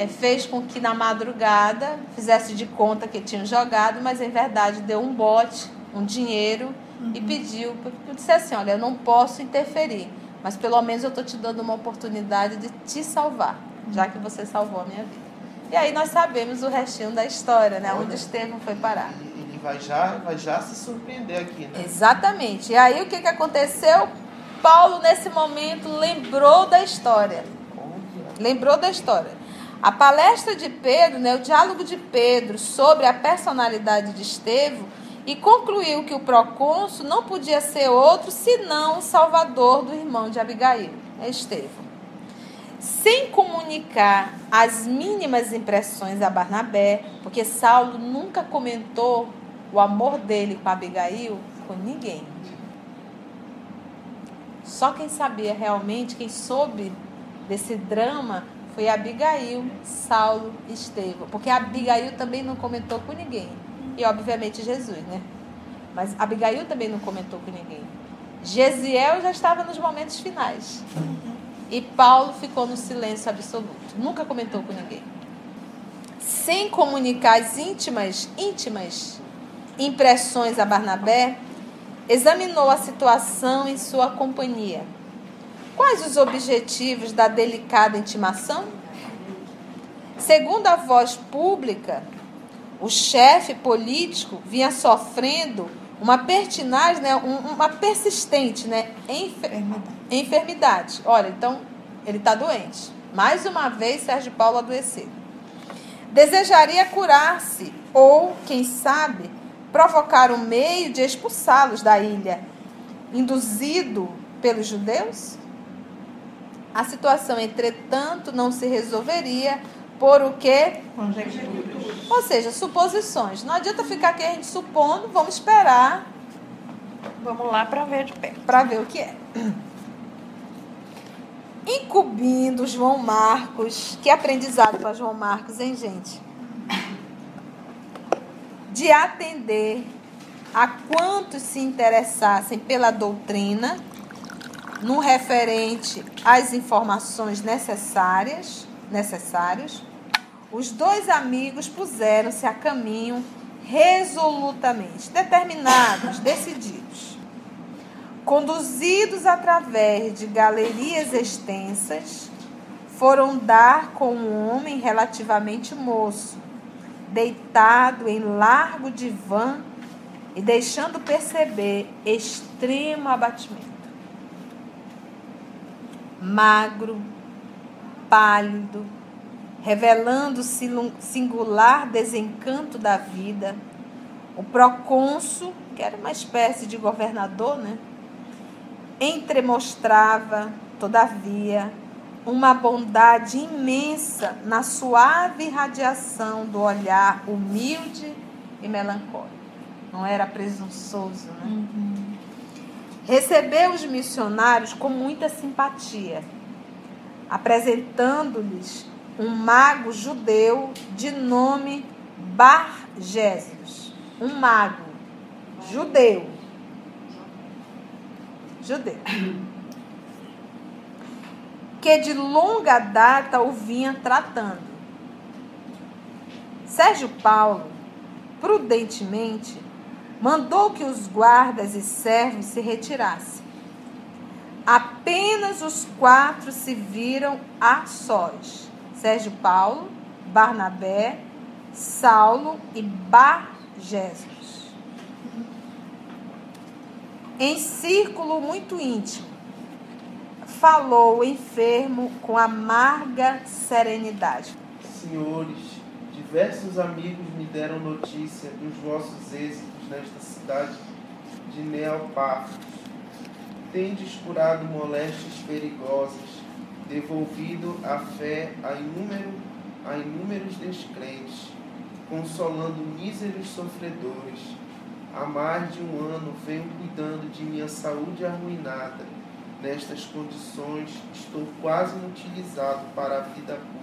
eh, 0.04 0.08
fez 0.08 0.46
com 0.46 0.62
que 0.62 0.80
na 0.80 0.94
madrugada 0.94 2.00
fizesse 2.16 2.54
de 2.54 2.66
conta 2.66 3.08
que 3.08 3.22
tinham 3.22 3.46
jogado, 3.46 4.02
mas 4.02 4.22
em 4.22 4.30
verdade 4.30 4.82
deu 4.82 5.02
um 5.02 5.14
bote, 5.14 5.70
um 5.94 6.06
dinheiro 6.06 6.74
e 7.16 7.20
pediu, 7.20 7.76
eu 8.08 8.14
disse 8.14 8.32
assim, 8.32 8.54
olha, 8.54 8.74
eu 8.74 8.78
não 8.78 8.94
posso 8.94 9.42
interferir, 9.42 10.08
mas 10.44 10.56
pelo 10.56 10.80
menos 10.84 11.04
eu 11.04 11.10
estou 11.10 11.24
te 11.24 11.36
dando 11.36 11.60
uma 11.62 11.74
oportunidade 11.74 12.58
de 12.58 12.70
te 12.86 13.04
salvar, 13.04 13.60
já 13.92 14.08
que 14.08 14.20
você 14.20 14.46
salvou 14.46 14.82
a 14.82 14.86
minha 14.86 15.04
vida. 15.04 15.32
E 15.72 15.76
aí 15.76 15.92
nós 15.92 16.10
sabemos 16.10 16.62
o 16.62 16.68
restinho 16.68 17.12
da 17.12 17.26
história, 17.26 17.80
né? 17.80 17.92
Onde 17.94 18.08
Olha. 18.08 18.16
Estevão 18.16 18.60
foi 18.60 18.76
parar. 18.76 19.10
Ele 19.20 19.32
ele 19.52 19.60
vai 19.62 19.80
já, 19.80 20.18
vai 20.18 20.38
já 20.38 20.62
se 20.62 20.76
surpreender 20.76 21.42
aqui, 21.42 21.66
né? 21.66 21.84
Exatamente. 21.84 22.72
E 22.72 22.76
aí 22.76 23.02
o 23.02 23.08
que, 23.08 23.22
que 23.22 23.28
aconteceu? 23.28 24.08
Paulo, 24.62 25.00
nesse 25.00 25.30
momento, 25.30 25.90
lembrou 25.90 26.68
da 26.68 26.84
história. 26.84 27.44
Olha. 27.76 28.34
Lembrou 28.40 28.78
da 28.78 28.90
história. 28.90 29.32
A 29.82 29.92
palestra 29.92 30.56
de 30.56 30.70
Pedro, 30.70 31.18
né, 31.18 31.36
o 31.36 31.40
diálogo 31.40 31.84
de 31.84 31.98
Pedro 31.98 32.60
sobre 32.60 33.08
a 33.08 33.14
personalidade 33.14 34.14
de 34.14 34.22
Estevão, 34.22 34.86
e 35.26 35.36
concluiu 35.36 36.04
que 36.04 36.14
o 36.14 36.20
procônsul 36.20 37.06
não 37.06 37.24
podia 37.24 37.62
ser 37.62 37.90
outro 37.90 38.32
senão 38.32 39.00
o 39.00 39.02
salvador 39.02 39.84
do 39.84 39.94
irmão 39.94 40.30
de 40.30 40.40
Abigail, 40.40 40.92
é 41.20 41.30
Estevão. 41.30 41.92
Sem 42.80 43.30
comunicar 43.32 44.34
as 44.52 44.86
mínimas 44.86 45.54
impressões 45.54 46.22
a 46.22 46.30
Barnabé, 46.30 47.04
porque 47.24 47.44
Saulo 47.44 47.98
nunca 47.98 48.44
comentou 48.44 49.30
o 49.74 49.80
amor 49.80 50.18
dele 50.20 50.60
com 50.62 50.70
Abigail 50.70 51.40
com 51.68 51.76
ninguém. 51.76 52.24
Só 54.64 54.92
quem 54.94 55.10
sabia 55.10 55.54
realmente, 55.54 56.16
quem 56.16 56.30
soube 56.30 56.92
desse 57.48 57.76
drama 57.76 58.44
foi 58.74 58.88
Abigail, 58.88 59.66
Saulo 59.84 60.54
e 60.70 60.74
Estevão. 60.74 61.28
Porque 61.30 61.50
Abigail 61.50 62.14
também 62.14 62.44
não 62.44 62.56
comentou 62.56 63.00
com 63.00 63.14
ninguém. 63.14 63.50
E 63.98 64.06
obviamente 64.06 64.64
Jesus, 64.64 64.98
né? 65.08 65.22
Mas 65.94 66.16
Abigail 66.18 66.66
também 66.66 66.88
não 66.88 67.00
comentou 67.00 67.40
com 67.40 67.52
ninguém. 67.52 67.82
Gesiel 68.44 69.22
já 69.22 69.32
estava 69.32 69.64
nos 69.64 69.78
momentos 69.78 70.20
finais. 70.20 70.84
E 71.70 71.82
Paulo 71.82 72.34
ficou 72.34 72.66
no 72.66 72.78
silêncio 72.78 73.30
absoluto. 73.30 73.96
Nunca 73.98 74.26
comentou 74.26 74.64
com 74.64 74.74
ninguém. 74.74 75.04
Sem 76.20 76.70
comunicar 76.70 77.42
as 77.42 77.58
íntimas, 77.58 78.30
íntimas 78.38 79.22
impressões 79.78 80.60
a 80.60 80.66
Barnabé, 80.66 81.38
examinou 82.08 82.70
a 82.70 82.78
situação 82.78 83.68
em 83.68 83.78
sua 83.78 84.12
companhia. 84.12 84.84
Quais 85.76 86.06
os 86.06 86.18
objetivos 86.18 87.12
da 87.12 87.28
delicada 87.28 87.98
intimação? 87.98 88.66
Segundo 90.18 90.68
a 90.68 90.76
voz 90.76 91.16
pública, 91.32 92.04
o 92.80 92.90
chefe 92.90 93.54
político 93.56 94.42
vinha 94.46 94.72
sofrendo 94.72 95.70
uma 96.02 96.20
pertinaz, 96.20 97.00
né, 97.00 97.16
um- 97.16 97.54
uma 97.54 97.70
persistente 97.70 98.68
né, 98.68 98.92
enfer- 99.08 99.52
Enfermidade. 99.54 99.86
enfermidade. 100.12 101.02
Olha, 101.06 101.30
então 101.30 101.62
ele 102.06 102.18
está 102.18 102.36
doente. 102.36 102.92
Mais 103.14 103.46
uma 103.46 103.70
vez, 103.70 104.02
Sérgio 104.02 104.32
Paulo 104.32 104.58
adoeceu. 104.60 105.08
Desejaria 106.12 106.86
curar-se, 106.86 107.74
ou, 107.94 108.36
quem 108.46 108.64
sabe, 108.64 109.30
provocar 109.72 110.32
um 110.32 110.38
meio 110.38 110.92
de 110.92 111.02
expulsá-los 111.02 111.82
da 111.82 112.00
ilha, 112.00 112.40
induzido 113.14 114.10
pelos 114.42 114.68
judeus? 114.68 115.36
A 116.74 116.84
situação, 116.84 117.38
entretanto, 117.40 118.32
não 118.32 118.52
se 118.52 118.66
resolveria 118.66 119.62
por 120.00 120.22
o 120.22 120.34
quê? 120.34 120.82
Conjecturas. 120.96 122.10
Ou 122.10 122.22
seja, 122.24 122.52
suposições. 122.52 123.44
Não 123.44 123.54
adianta 123.54 123.84
ficar 123.84 124.10
aqui 124.10 124.24
a 124.24 124.32
gente 124.32 124.48
supondo, 124.48 125.08
vamos 125.10 125.36
esperar 125.36 126.12
Vamos 127.24 127.52
lá 127.52 127.66
para 127.66 127.86
ver 127.86 128.06
de 128.06 128.14
perto. 128.14 128.42
para 128.42 128.64
ver 128.64 128.80
o 128.80 128.86
que 128.86 129.00
é. 129.00 129.16
Incumbindo 131.66 132.66
João 132.66 132.98
Marcos, 132.98 133.98
que 134.02 134.10
aprendizado 134.10 134.80
para 134.80 134.94
João 134.94 135.14
Marcos, 135.14 135.60
hein, 135.60 135.76
gente? 135.76 136.20
De 138.72 138.92
atender 138.92 139.86
a 140.54 140.68
quantos 140.68 141.42
se 141.44 141.60
interessassem 141.60 142.58
pela 142.58 142.90
doutrina, 142.90 143.78
no 144.82 145.00
referente 145.00 146.04
às 146.26 146.54
informações 146.54 147.42
necessárias, 147.42 148.68
necessários, 148.92 149.84
os 150.52 150.72
dois 150.72 151.08
amigos 151.08 151.68
puseram-se 151.68 152.46
a 152.46 152.54
caminho 152.54 153.24
resolutamente, 153.64 155.10
determinados, 155.10 156.20
decididos. 156.20 157.18
Conduzidos 158.26 159.26
através 159.26 160.20
de 160.20 160.26
galerias 160.26 161.14
extensas, 161.14 162.30
foram 162.98 163.38
dar 163.38 163.94
com 163.94 164.14
um 164.14 164.48
homem 164.50 164.80
relativamente 164.80 165.74
moço, 165.74 166.38
deitado 167.08 168.08
em 168.08 168.20
largo 168.20 168.92
divã 168.92 169.60
e 170.36 170.42
deixando 170.42 171.00
perceber 171.00 171.90
extremo 172.06 173.10
abatimento. 173.10 173.71
Magro, 176.22 177.02
pálido, 178.10 178.86
revelando 179.62 180.42
o 180.42 180.44
singular 181.00 181.88
desencanto 181.88 182.78
da 182.78 182.98
vida, 182.98 183.56
o 184.36 184.44
procônsul, 184.44 185.54
que 185.76 185.82
era 185.82 185.98
uma 185.98 186.12
espécie 186.12 186.66
de 186.66 186.78
governador, 186.78 187.58
né? 187.58 187.78
entremostrava, 189.00 190.52
todavia, 190.80 191.72
uma 192.26 192.54
bondade 192.54 193.38
imensa 193.38 194.38
na 194.46 194.62
suave 194.62 195.50
radiação 195.50 196.46
do 196.46 196.62
olhar 196.62 197.24
humilde 197.28 198.14
e 198.62 198.68
melancólico. 198.68 199.42
Não 199.92 200.06
era 200.06 200.26
presunçoso, 200.28 201.28
né? 201.32 202.11
Recebeu 203.12 203.74
os 203.74 203.84
missionários 203.84 204.74
com 204.74 204.88
muita 204.88 205.28
simpatia, 205.28 206.24
apresentando-lhes 207.30 208.86
um 209.20 209.28
mago 209.28 209.92
judeu 209.92 210.72
de 210.96 211.12
nome 211.12 211.86
Bar-Jesus. 212.18 213.92
Um 214.18 214.30
mago 214.30 214.86
judeu. 215.70 216.30
Judeu. 218.64 218.98
Que 221.82 221.98
de 221.98 222.14
longa 222.14 222.80
data 222.80 223.42
o 223.42 223.52
vinha 223.52 223.94
tratando. 224.02 224.62
Sérgio 226.66 227.10
Paulo, 227.22 227.66
prudentemente, 228.40 229.60
mandou 230.22 230.70
que 230.70 230.84
os 230.84 231.08
guardas 231.08 231.74
e 231.74 231.82
servos 231.82 232.46
se 232.46 232.62
retirassem. 232.62 233.44
Apenas 234.66 235.64
os 235.64 235.88
quatro 235.98 236.52
se 236.52 236.76
viram 236.76 237.40
a 237.60 237.88
sós. 237.88 238.70
Sérgio 238.94 239.32
Paulo, 239.42 239.90
Barnabé, 240.28 241.20
Saulo 241.74 242.60
e 242.76 242.84
Bar-Jesus. 242.84 244.30
Em 247.40 247.58
círculo 247.58 248.40
muito 248.40 248.80
íntimo, 248.80 249.28
falou 250.46 251.20
o 251.20 251.24
enfermo 251.24 252.12
com 252.22 252.38
amarga 252.38 253.42
serenidade. 253.48 254.56
Senhores, 255.02 255.58
diversos 256.14 256.78
amigos 256.78 257.26
me 257.36 257.46
deram 257.46 257.80
notícia 257.80 258.52
dos 258.52 258.76
vossos 258.84 259.34
êxitos 259.34 259.81
nesta 259.92 260.20
cidade 260.22 260.78
de 261.54 261.62
Neopafos. 261.62 262.56
Tendes 263.74 264.16
curado 264.26 264.64
moléstias 264.66 265.34
perigosas, 265.46 266.42
devolvido 266.88 267.78
a 267.84 268.00
fé 268.00 268.54
a, 268.64 268.74
inúmero, 268.74 269.34
a 269.86 269.98
inúmeros 269.98 270.56
descrentes, 270.56 271.50
consolando 272.10 272.82
míseros 272.98 273.48
sofredores. 273.50 274.40
Há 275.14 275.26
mais 275.26 275.74
de 275.74 275.82
um 275.82 276.00
ano 276.00 276.34
venho 276.46 276.70
cuidando 276.78 277.30
de 277.32 277.44
minha 277.44 277.68
saúde 277.68 278.26
arruinada. 278.26 279.06
Nestas 279.62 280.06
condições, 280.06 280.90
estou 281.14 281.48
quase 281.62 281.96
inutilizado 281.98 282.86
para 282.96 283.18
a 283.18 283.22
vida 283.22 283.56
pública. 283.56 283.82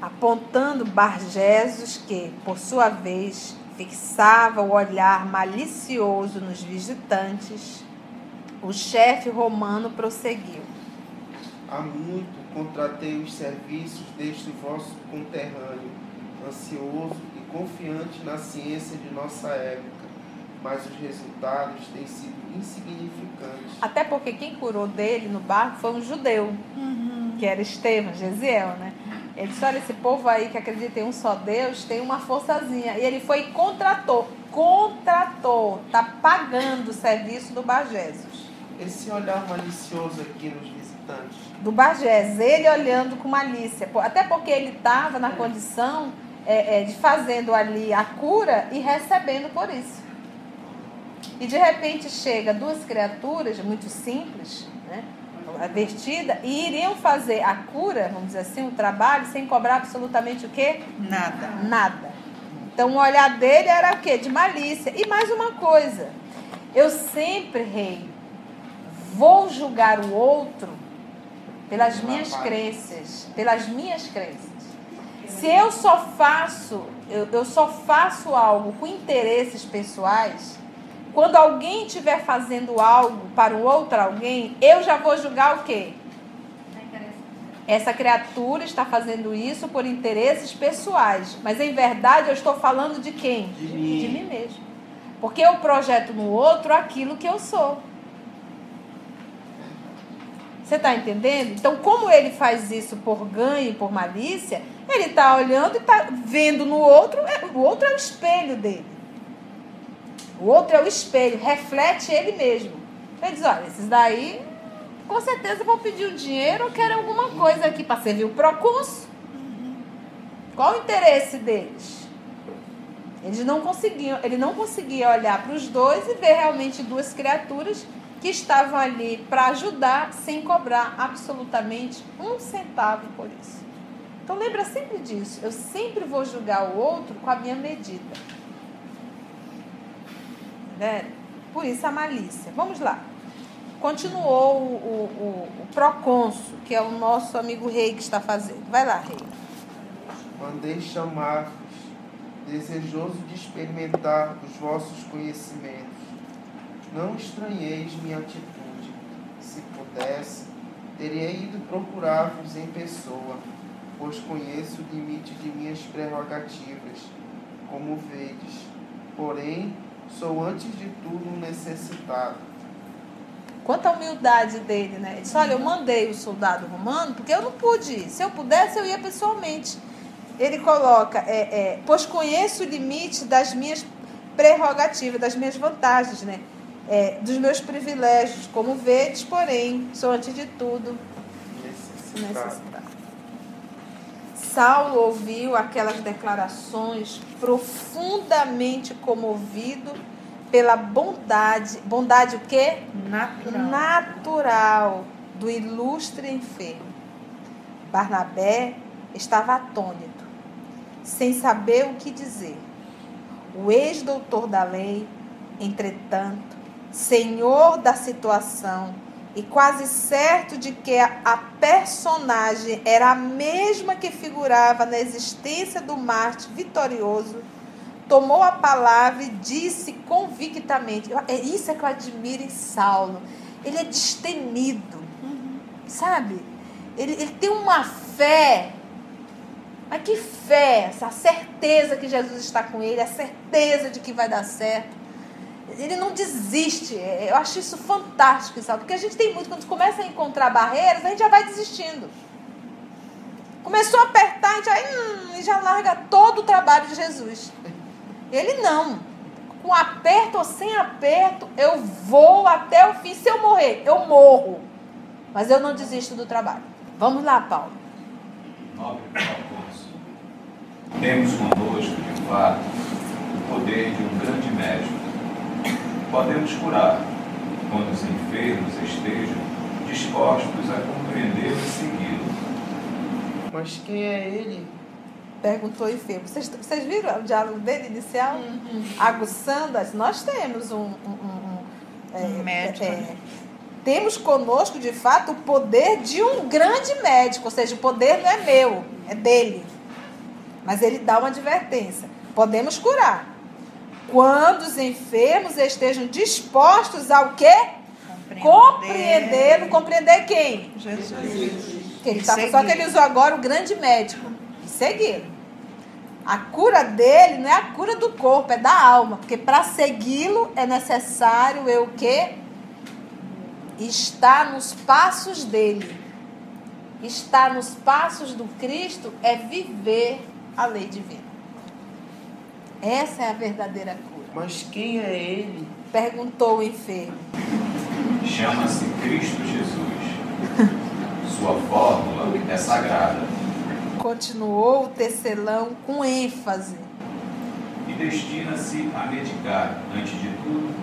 apontando 0.00 0.84
Bargesos 0.86 1.98
que, 1.98 2.32
por 2.44 2.58
sua 2.58 2.88
vez, 2.88 3.54
fixava 3.80 4.60
o 4.60 4.72
olhar 4.72 5.24
malicioso 5.24 6.38
nos 6.38 6.62
visitantes, 6.62 7.82
o 8.62 8.74
chefe 8.74 9.30
romano 9.30 9.88
prosseguiu. 9.88 10.60
Há 11.66 11.80
muito 11.80 12.28
contratei 12.52 13.22
os 13.22 13.32
serviços 13.32 14.04
deste 14.18 14.50
vosso 14.62 14.94
conterrâneo, 15.10 15.90
ansioso 16.46 17.16
e 17.34 17.40
confiante 17.50 18.22
na 18.22 18.36
ciência 18.36 18.98
de 18.98 19.14
nossa 19.14 19.48
época, 19.48 20.10
mas 20.62 20.84
os 20.84 20.94
resultados 20.96 21.86
têm 21.94 22.06
sido 22.06 22.34
insignificantes. 22.54 23.78
Até 23.80 24.04
porque 24.04 24.34
quem 24.34 24.56
curou 24.56 24.88
dele 24.88 25.28
no 25.28 25.40
barco 25.40 25.78
foi 25.78 25.92
um 25.92 26.02
judeu, 26.02 26.52
que 27.38 27.46
era 27.46 27.62
Estevão, 27.62 28.12
Gesiel, 28.12 28.76
né? 28.76 28.92
Ele 29.40 29.48
disse, 29.48 29.64
olha, 29.64 29.78
esse 29.78 29.94
povo 29.94 30.28
aí 30.28 30.50
que 30.50 30.58
acredita 30.58 31.00
em 31.00 31.02
um 31.02 31.12
só 31.12 31.34
Deus 31.34 31.84
tem 31.84 31.98
uma 32.02 32.18
forçazinha. 32.20 32.98
E 32.98 33.00
ele 33.00 33.20
foi 33.20 33.40
e 33.40 33.52
contratou, 33.52 34.28
contratou, 34.52 35.80
tá 35.90 36.16
pagando 36.20 36.90
o 36.90 36.92
serviço 36.92 37.54
do 37.54 37.62
Bargesos. 37.62 38.50
Esse 38.78 39.10
olhar 39.10 39.48
malicioso 39.48 40.20
aqui 40.20 40.50
nos 40.50 40.68
visitantes, 40.68 41.38
do 41.60 41.72
Bagés, 41.72 42.38
ele 42.38 42.68
olhando 42.68 43.16
com 43.16 43.28
malícia, 43.30 43.88
até 44.02 44.24
porque 44.24 44.50
ele 44.50 44.76
estava 44.76 45.18
na 45.18 45.30
condição 45.30 46.12
é, 46.46 46.82
é, 46.82 46.84
de 46.84 46.94
fazendo 46.96 47.54
ali 47.54 47.94
a 47.94 48.04
cura 48.04 48.68
e 48.70 48.78
recebendo 48.78 49.50
por 49.54 49.70
isso. 49.70 50.02
E 51.40 51.46
de 51.46 51.56
repente 51.56 52.10
chega 52.10 52.52
duas 52.52 52.84
criaturas 52.84 53.58
muito 53.58 53.88
simples, 53.88 54.68
né, 54.86 55.02
vertida, 55.66 56.40
e 56.42 56.68
iriam 56.68 56.96
fazer 56.96 57.42
a 57.42 57.54
cura, 57.54 58.10
vamos 58.12 58.28
dizer 58.28 58.40
assim, 58.40 58.66
o 58.66 58.70
trabalho, 58.72 59.26
sem 59.26 59.46
cobrar 59.46 59.76
absolutamente 59.76 60.46
o 60.46 60.48
quê? 60.48 60.80
Nada. 60.98 61.48
Nada. 61.62 62.10
Então 62.72 62.92
o 62.92 62.98
olhar 62.98 63.38
dele 63.38 63.68
era 63.68 63.94
o 63.94 63.98
quê? 63.98 64.16
De 64.16 64.30
malícia. 64.30 64.92
E 64.96 65.06
mais 65.06 65.30
uma 65.30 65.52
coisa, 65.52 66.08
eu 66.74 66.88
sempre, 66.88 67.62
rei, 67.62 68.08
vou 69.14 69.50
julgar 69.50 70.00
o 70.00 70.14
outro 70.14 70.68
pelas 71.68 72.02
minhas 72.02 72.34
crenças, 72.36 73.28
pelas 73.36 73.68
minhas 73.68 74.06
crenças. 74.06 74.50
Se 75.28 75.46
eu 75.46 75.70
só 75.70 75.98
faço, 76.16 76.84
eu, 77.08 77.28
eu 77.30 77.44
só 77.44 77.68
faço 77.68 78.34
algo 78.34 78.72
com 78.74 78.86
interesses 78.86 79.64
pessoais, 79.64 80.58
quando 81.12 81.36
alguém 81.36 81.86
estiver 81.86 82.24
fazendo 82.24 82.80
algo 82.80 83.28
para 83.34 83.54
o 83.54 83.62
outro 83.62 84.00
alguém, 84.00 84.56
eu 84.60 84.82
já 84.82 84.96
vou 84.96 85.16
julgar 85.16 85.58
o 85.58 85.62
quê? 85.64 85.92
Essa 87.66 87.92
criatura 87.92 88.64
está 88.64 88.84
fazendo 88.84 89.32
isso 89.32 89.68
por 89.68 89.86
interesses 89.86 90.52
pessoais. 90.52 91.36
Mas 91.42 91.60
em 91.60 91.72
verdade 91.72 92.28
eu 92.28 92.34
estou 92.34 92.54
falando 92.54 93.00
de 93.00 93.12
quem? 93.12 93.46
De 93.48 93.66
mim. 93.66 93.98
De 94.00 94.08
mim 94.08 94.24
mesmo. 94.24 94.64
Porque 95.20 95.40
eu 95.40 95.54
projeto 95.56 96.12
no 96.12 96.30
outro 96.30 96.72
aquilo 96.72 97.16
que 97.16 97.28
eu 97.28 97.38
sou. 97.38 97.78
Você 100.64 100.76
está 100.76 100.94
entendendo? 100.94 101.52
Então, 101.52 101.76
como 101.76 102.10
ele 102.10 102.30
faz 102.30 102.70
isso 102.70 102.96
por 102.98 103.24
ganho, 103.26 103.74
por 103.74 103.92
malícia, 103.92 104.62
ele 104.88 105.06
está 105.06 105.36
olhando 105.36 105.74
e 105.74 105.78
está 105.78 106.08
vendo 106.24 106.64
no 106.64 106.76
outro, 106.76 107.20
é, 107.20 107.44
o 107.52 107.58
outro 107.58 107.88
é 107.88 107.92
o 107.92 107.96
espelho 107.96 108.56
dele. 108.56 108.84
O 110.40 110.46
outro 110.46 110.76
é 110.76 110.82
o 110.82 110.88
espelho, 110.88 111.38
reflete 111.38 112.12
ele 112.12 112.32
mesmo. 112.32 112.72
Ele 113.22 113.32
diz, 113.32 113.44
olha, 113.44 113.66
esses 113.66 113.86
daí 113.86 114.42
com 115.06 115.20
certeza 115.20 115.64
vão 115.64 115.78
pedir 115.78 116.06
o 116.06 116.14
dinheiro 116.14 116.64
ou 116.64 116.70
querem 116.70 116.96
alguma 116.96 117.28
coisa 117.30 117.66
aqui 117.66 117.82
para 117.82 118.00
servir 118.00 118.24
o 118.24 118.30
procurso. 118.30 119.08
Qual 120.54 120.74
o 120.74 120.78
interesse 120.78 121.38
deles? 121.38 122.06
Eles 123.22 123.44
não 123.44 123.60
conseguiam, 123.60 124.18
ele 124.22 124.38
não 124.38 124.54
conseguia 124.54 125.10
olhar 125.10 125.42
para 125.42 125.54
os 125.54 125.68
dois 125.68 126.08
e 126.08 126.14
ver 126.14 126.34
realmente 126.34 126.82
duas 126.82 127.12
criaturas 127.12 127.84
que 128.20 128.28
estavam 128.28 128.78
ali 128.78 129.24
para 129.28 129.46
ajudar 129.46 130.12
sem 130.12 130.42
cobrar 130.42 130.94
absolutamente 130.96 132.04
um 132.18 132.38
centavo 132.38 133.06
por 133.16 133.28
isso. 133.42 133.60
Então 134.22 134.36
lembra 134.38 134.64
sempre 134.64 134.98
disso. 134.98 135.40
Eu 135.42 135.52
sempre 135.52 136.04
vou 136.04 136.24
julgar 136.24 136.70
o 136.70 136.78
outro 136.78 137.14
com 137.16 137.28
a 137.28 137.36
minha 137.36 137.54
medida. 137.54 138.39
Né? 140.80 141.04
Por 141.52 141.66
isso 141.66 141.86
a 141.86 141.92
malícia. 141.92 142.50
Vamos 142.56 142.80
lá. 142.80 142.98
Continuou 143.80 144.56
o, 144.56 144.74
o, 144.74 145.48
o, 145.58 145.62
o 145.62 145.66
procônsul, 145.74 146.56
que 146.64 146.74
é 146.74 146.80
o 146.80 146.90
nosso 146.92 147.36
amigo 147.36 147.68
rei 147.68 147.92
que 147.92 148.00
está 148.00 148.18
fazendo. 148.18 148.64
Vai 148.70 148.86
lá, 148.86 148.98
rei. 148.98 149.18
mandei 150.40 150.80
chamar-vos, 150.80 151.52
desejoso 152.48 153.18
de 153.28 153.34
experimentar 153.34 154.38
os 154.42 154.56
vossos 154.56 155.04
conhecimentos. 155.04 156.00
Não 156.94 157.14
estranheis 157.14 157.94
minha 158.02 158.18
atitude. 158.18 158.94
Se 159.38 159.60
pudesse, 159.76 160.46
teria 160.96 161.30
ido 161.30 161.58
procurar-vos 161.68 162.56
em 162.56 162.66
pessoa, 162.68 163.36
pois 163.98 164.18
conheço 164.20 164.80
o 164.80 164.94
limite 164.94 165.34
de 165.34 165.48
minhas 165.50 165.80
prerrogativas, 165.80 167.04
como 167.68 167.96
vedes. 167.96 168.66
Porém, 169.16 169.74
sou 170.18 170.44
antes 170.44 170.66
de 170.76 170.88
tudo 171.02 171.40
necessitado. 171.40 172.36
Quanta 173.64 173.90
humildade 173.90 174.58
dele, 174.60 174.98
né? 174.98 175.12
Ele 175.12 175.20
disse: 175.22 175.36
Olha, 175.36 175.52
eu 175.52 175.58
mandei 175.58 176.10
o 176.10 176.14
soldado 176.14 176.66
romano 176.66 177.14
porque 177.14 177.32
eu 177.32 177.42
não 177.42 177.52
pude 177.52 177.92
ir. 177.92 178.10
Se 178.10 178.22
eu 178.22 178.30
pudesse, 178.30 178.78
eu 178.78 178.84
ia 178.86 178.98
pessoalmente. 178.98 179.78
Ele 180.38 180.58
coloca: 180.58 181.18
é, 181.26 181.40
é, 181.40 181.78
Pois 181.86 182.06
conheço 182.06 182.62
o 182.62 182.66
limite 182.66 183.24
das 183.24 183.54
minhas 183.54 183.84
prerrogativas, 184.36 185.20
das 185.20 185.36
minhas 185.36 185.56
vantagens, 185.56 186.22
né? 186.22 186.40
É, 186.88 187.18
dos 187.20 187.36
meus 187.38 187.60
privilégios. 187.60 188.48
Como 188.52 188.74
vedes, 188.74 189.22
porém, 189.22 189.88
sou 189.94 190.10
antes 190.10 190.34
de 190.34 190.46
tudo 190.46 190.98
Necessitado. 191.62 192.46
necessitado. 192.46 192.69
Saulo 194.54 194.98
ouviu 194.98 195.54
aquelas 195.54 196.00
declarações 196.00 197.20
profundamente 197.38 198.94
comovido 198.94 199.92
pela 200.50 200.76
bondade, 200.76 201.78
bondade 201.84 202.34
o 202.34 202.40
quê? 202.40 202.82
Natural. 203.08 203.62
natural 203.62 205.04
do 205.36 205.48
ilustre 205.48 206.28
enfermo. 206.28 206.90
Barnabé 207.92 208.74
estava 209.14 209.54
atônito, 209.54 210.24
sem 211.04 211.32
saber 211.32 211.86
o 211.86 211.94
que 211.94 212.10
dizer. 212.10 212.58
O 213.54 213.70
ex-doutor 213.70 214.48
da 214.48 214.64
lei, 214.64 215.08
entretanto, 215.60 216.56
senhor 216.90 217.78
da 217.78 217.94
situação 217.94 218.94
e 219.34 219.42
quase 219.42 219.86
certo 219.86 220.58
de 220.58 220.72
que 220.72 220.98
a, 220.98 221.38
personagem 221.60 222.82
era 222.84 223.12
a 223.12 223.14
mesma 223.14 223.94
que 223.94 224.10
figurava 224.10 224.84
na 224.84 224.98
existência 224.98 225.80
do 225.80 225.96
Marte 225.96 226.48
vitorioso, 226.48 227.42
tomou 228.08 228.42
a 228.42 228.52
palavra 228.52 229.22
e 229.22 229.28
disse 229.28 229.92
convictamente: 230.08 231.10
É 231.28 231.34
isso 231.34 231.72
que 231.72 231.82
eu 231.82 231.88
admiro 231.88 232.42
em 232.42 232.50
Saulo. 232.50 233.22
Ele 233.64 233.78
é 233.78 233.84
destemido, 233.84 235.02
sabe? 235.86 236.40
Ele, 236.96 237.12
ele 237.12 237.32
tem 237.32 237.50
uma 237.50 237.84
fé. 237.84 238.72
Mas 239.88 240.02
que 240.02 240.16
fé, 240.16 240.86
essa 240.88 241.10
certeza 241.10 241.96
que 241.96 242.08
Jesus 242.08 242.44
está 242.44 242.62
com 242.62 242.82
ele, 242.82 243.00
a 243.00 243.06
certeza 243.06 243.90
de 243.90 244.00
que 244.00 244.12
vai 244.12 244.28
dar 244.28 244.44
certo. 244.44 244.99
Ele 245.78 245.96
não 245.96 246.12
desiste. 246.12 246.94
Eu 246.94 247.36
acho 247.36 247.58
isso 247.58 247.76
fantástico, 247.76 248.62
sabe? 248.62 248.80
Porque 248.80 248.94
a 248.94 248.98
gente 248.98 249.16
tem 249.16 249.34
muito, 249.34 249.48
quando 249.48 249.66
começa 249.66 250.02
a 250.02 250.06
encontrar 250.06 250.50
barreiras, 250.50 251.04
a 251.04 251.08
gente 251.08 251.18
já 251.18 251.28
vai 251.28 251.44
desistindo. 251.44 252.08
Começou 253.62 254.00
a 254.00 254.04
apertar, 254.04 254.50
a 254.50 254.54
gente 254.56 254.64
já, 254.64 254.74
hum, 254.74 255.42
já 255.42 255.60
larga 255.60 255.96
todo 256.10 256.40
o 256.40 256.42
trabalho 256.42 256.86
de 256.88 256.94
Jesus. 256.94 257.52
Ele 258.32 258.54
não. 258.62 258.98
Com 259.62 259.74
aperto 259.74 260.38
ou 260.38 260.44
sem 260.44 260.74
aperto, 260.76 261.48
eu 261.56 261.82
vou 261.82 262.46
até 262.46 262.88
o 262.88 262.94
fim. 262.94 263.14
Se 263.14 263.28
eu 263.28 263.42
morrer, 263.42 263.82
eu 263.84 264.06
morro. 264.06 264.60
Mas 265.34 265.50
eu 265.50 265.60
não 265.60 265.74
desisto 265.74 266.14
do 266.14 266.24
trabalho. 266.26 266.62
Vamos 266.98 267.22
lá, 267.22 267.40
Paulo. 267.42 267.72
Nobre 268.76 269.02
Afonso, 269.14 269.88
temos 271.00 271.32
conosco, 271.34 271.96
de 271.96 272.22
fato, 272.22 272.60
o 273.34 273.54
poder 273.54 273.94
de 273.94 274.02
um 274.02 274.18
grande 274.18 274.50
médico. 274.52 274.99
Podemos 276.10 276.52
curar 276.54 277.00
quando 277.70 277.92
os 277.92 278.02
enfermos 278.02 278.74
estejam 278.82 279.36
dispostos 279.86 280.70
a 280.70 280.80
compreendê-lo 280.80 281.56
e 281.56 281.70
segui-lo. 281.70 283.50
Mas 283.52 283.80
quem 283.84 284.02
é 284.04 284.28
ele? 284.28 284.66
Perguntou 285.40 285.86
o 285.86 285.90
enfermo. 285.90 286.26
Vocês, 286.26 286.48
vocês 286.48 286.84
viram 286.84 287.20
o 287.20 287.22
diálogo 287.22 287.60
dele 287.60 287.86
inicial? 287.88 288.36
Aguçando 288.98 289.78
as. 289.78 289.94
Nós 289.94 290.22
temos 290.22 290.70
um. 290.72 290.76
um- 290.76 290.90
um- 291.06 291.58
um, 292.12 292.16
é, 292.18 292.24
Um 292.24 292.42
médico, 292.42 292.84
é, 292.84 292.90
né? 292.90 293.16
temos 293.84 294.16
conosco, 294.16 294.78
de 294.78 294.92
fato, 294.92 295.32
o 295.32 295.34
poder 295.36 295.98
de 295.98 296.22
um 296.22 296.48
grande 296.48 296.94
médico. 297.02 297.44
Ou 297.46 297.50
seja, 297.50 297.74
o 297.74 297.78
poder 297.78 298.18
não 298.20 298.28
é 298.28 298.36
meu, 298.38 298.84
é 299.08 299.14
dele. 299.14 299.64
Mas 300.64 300.82
ele 300.82 300.98
dá 300.98 301.18
uma 301.18 301.28
advertência. 301.28 302.08
Podemos 302.34 302.78
curar. 302.78 303.26
Quando 304.10 304.62
os 304.62 304.78
enfermos 304.78 305.56
estejam 305.56 306.06
dispostos 306.06 307.10
ao 307.10 307.34
quê? 307.34 307.54
Compreendê-lo. 308.40 309.68
Compreender 309.68 310.24
quem? 310.26 310.72
Jesus. 310.76 311.12
Que 312.02 312.10
ele 312.10 312.22
tá, 312.22 312.34
só 312.34 312.40
segui-lo. 312.40 312.64
que 312.64 312.72
ele 312.72 312.86
usou 312.86 313.00
agora 313.00 313.34
o 313.34 313.38
grande 313.38 313.74
médico. 313.76 314.30
E 314.64 314.68
segui-lo. 314.68 315.26
A 316.24 316.38
cura 316.38 316.84
dele 316.84 317.38
não 317.38 317.48
é 317.48 317.54
a 317.54 317.72
cura 317.72 317.96
do 317.96 318.10
corpo, 318.12 318.52
é 318.52 318.58
da 318.58 318.72
alma. 318.72 319.16
Porque 319.16 319.36
para 319.36 319.64
segui-lo 319.64 320.52
é 320.54 320.66
necessário 320.66 321.68
eu 321.68 321.84
o 321.84 321.88
quê? 321.88 322.34
Estar 323.78 324.52
nos 324.52 324.72
passos 324.72 325.44
dele. 325.44 325.98
Estar 327.02 327.54
nos 327.54 327.70
passos 327.70 328.34
do 328.34 328.44
Cristo 328.58 329.12
é 329.22 329.36
viver 329.36 330.20
a 330.56 330.66
lei 330.66 330.86
divina. 330.86 331.29
Essa 332.82 333.22
é 333.24 333.30
a 333.30 333.34
verdadeira 333.34 333.96
cura. 334.10 334.26
Mas 334.34 334.66
quem 334.70 334.98
é 335.00 335.12
ele? 335.14 335.66
Perguntou 335.92 336.58
o 336.58 336.62
enfermo. 336.62 337.12
Chama-se 338.24 338.84
Cristo 339.02 339.42
Jesus. 339.44 339.90
Sua 341.38 341.54
fórmula 341.68 342.32
é 342.50 342.56
sagrada 342.56 343.20
Continuou 343.98 344.84
o 344.84 344.88
tecelão 344.88 345.70
com 345.86 346.04
ênfase. 346.04 346.76
e 347.88 347.92
destina-se 347.92 348.88
a 348.94 349.06
medicar, 349.06 349.78
antes 349.94 350.12
de 350.12 350.28
tudo, 350.42 350.74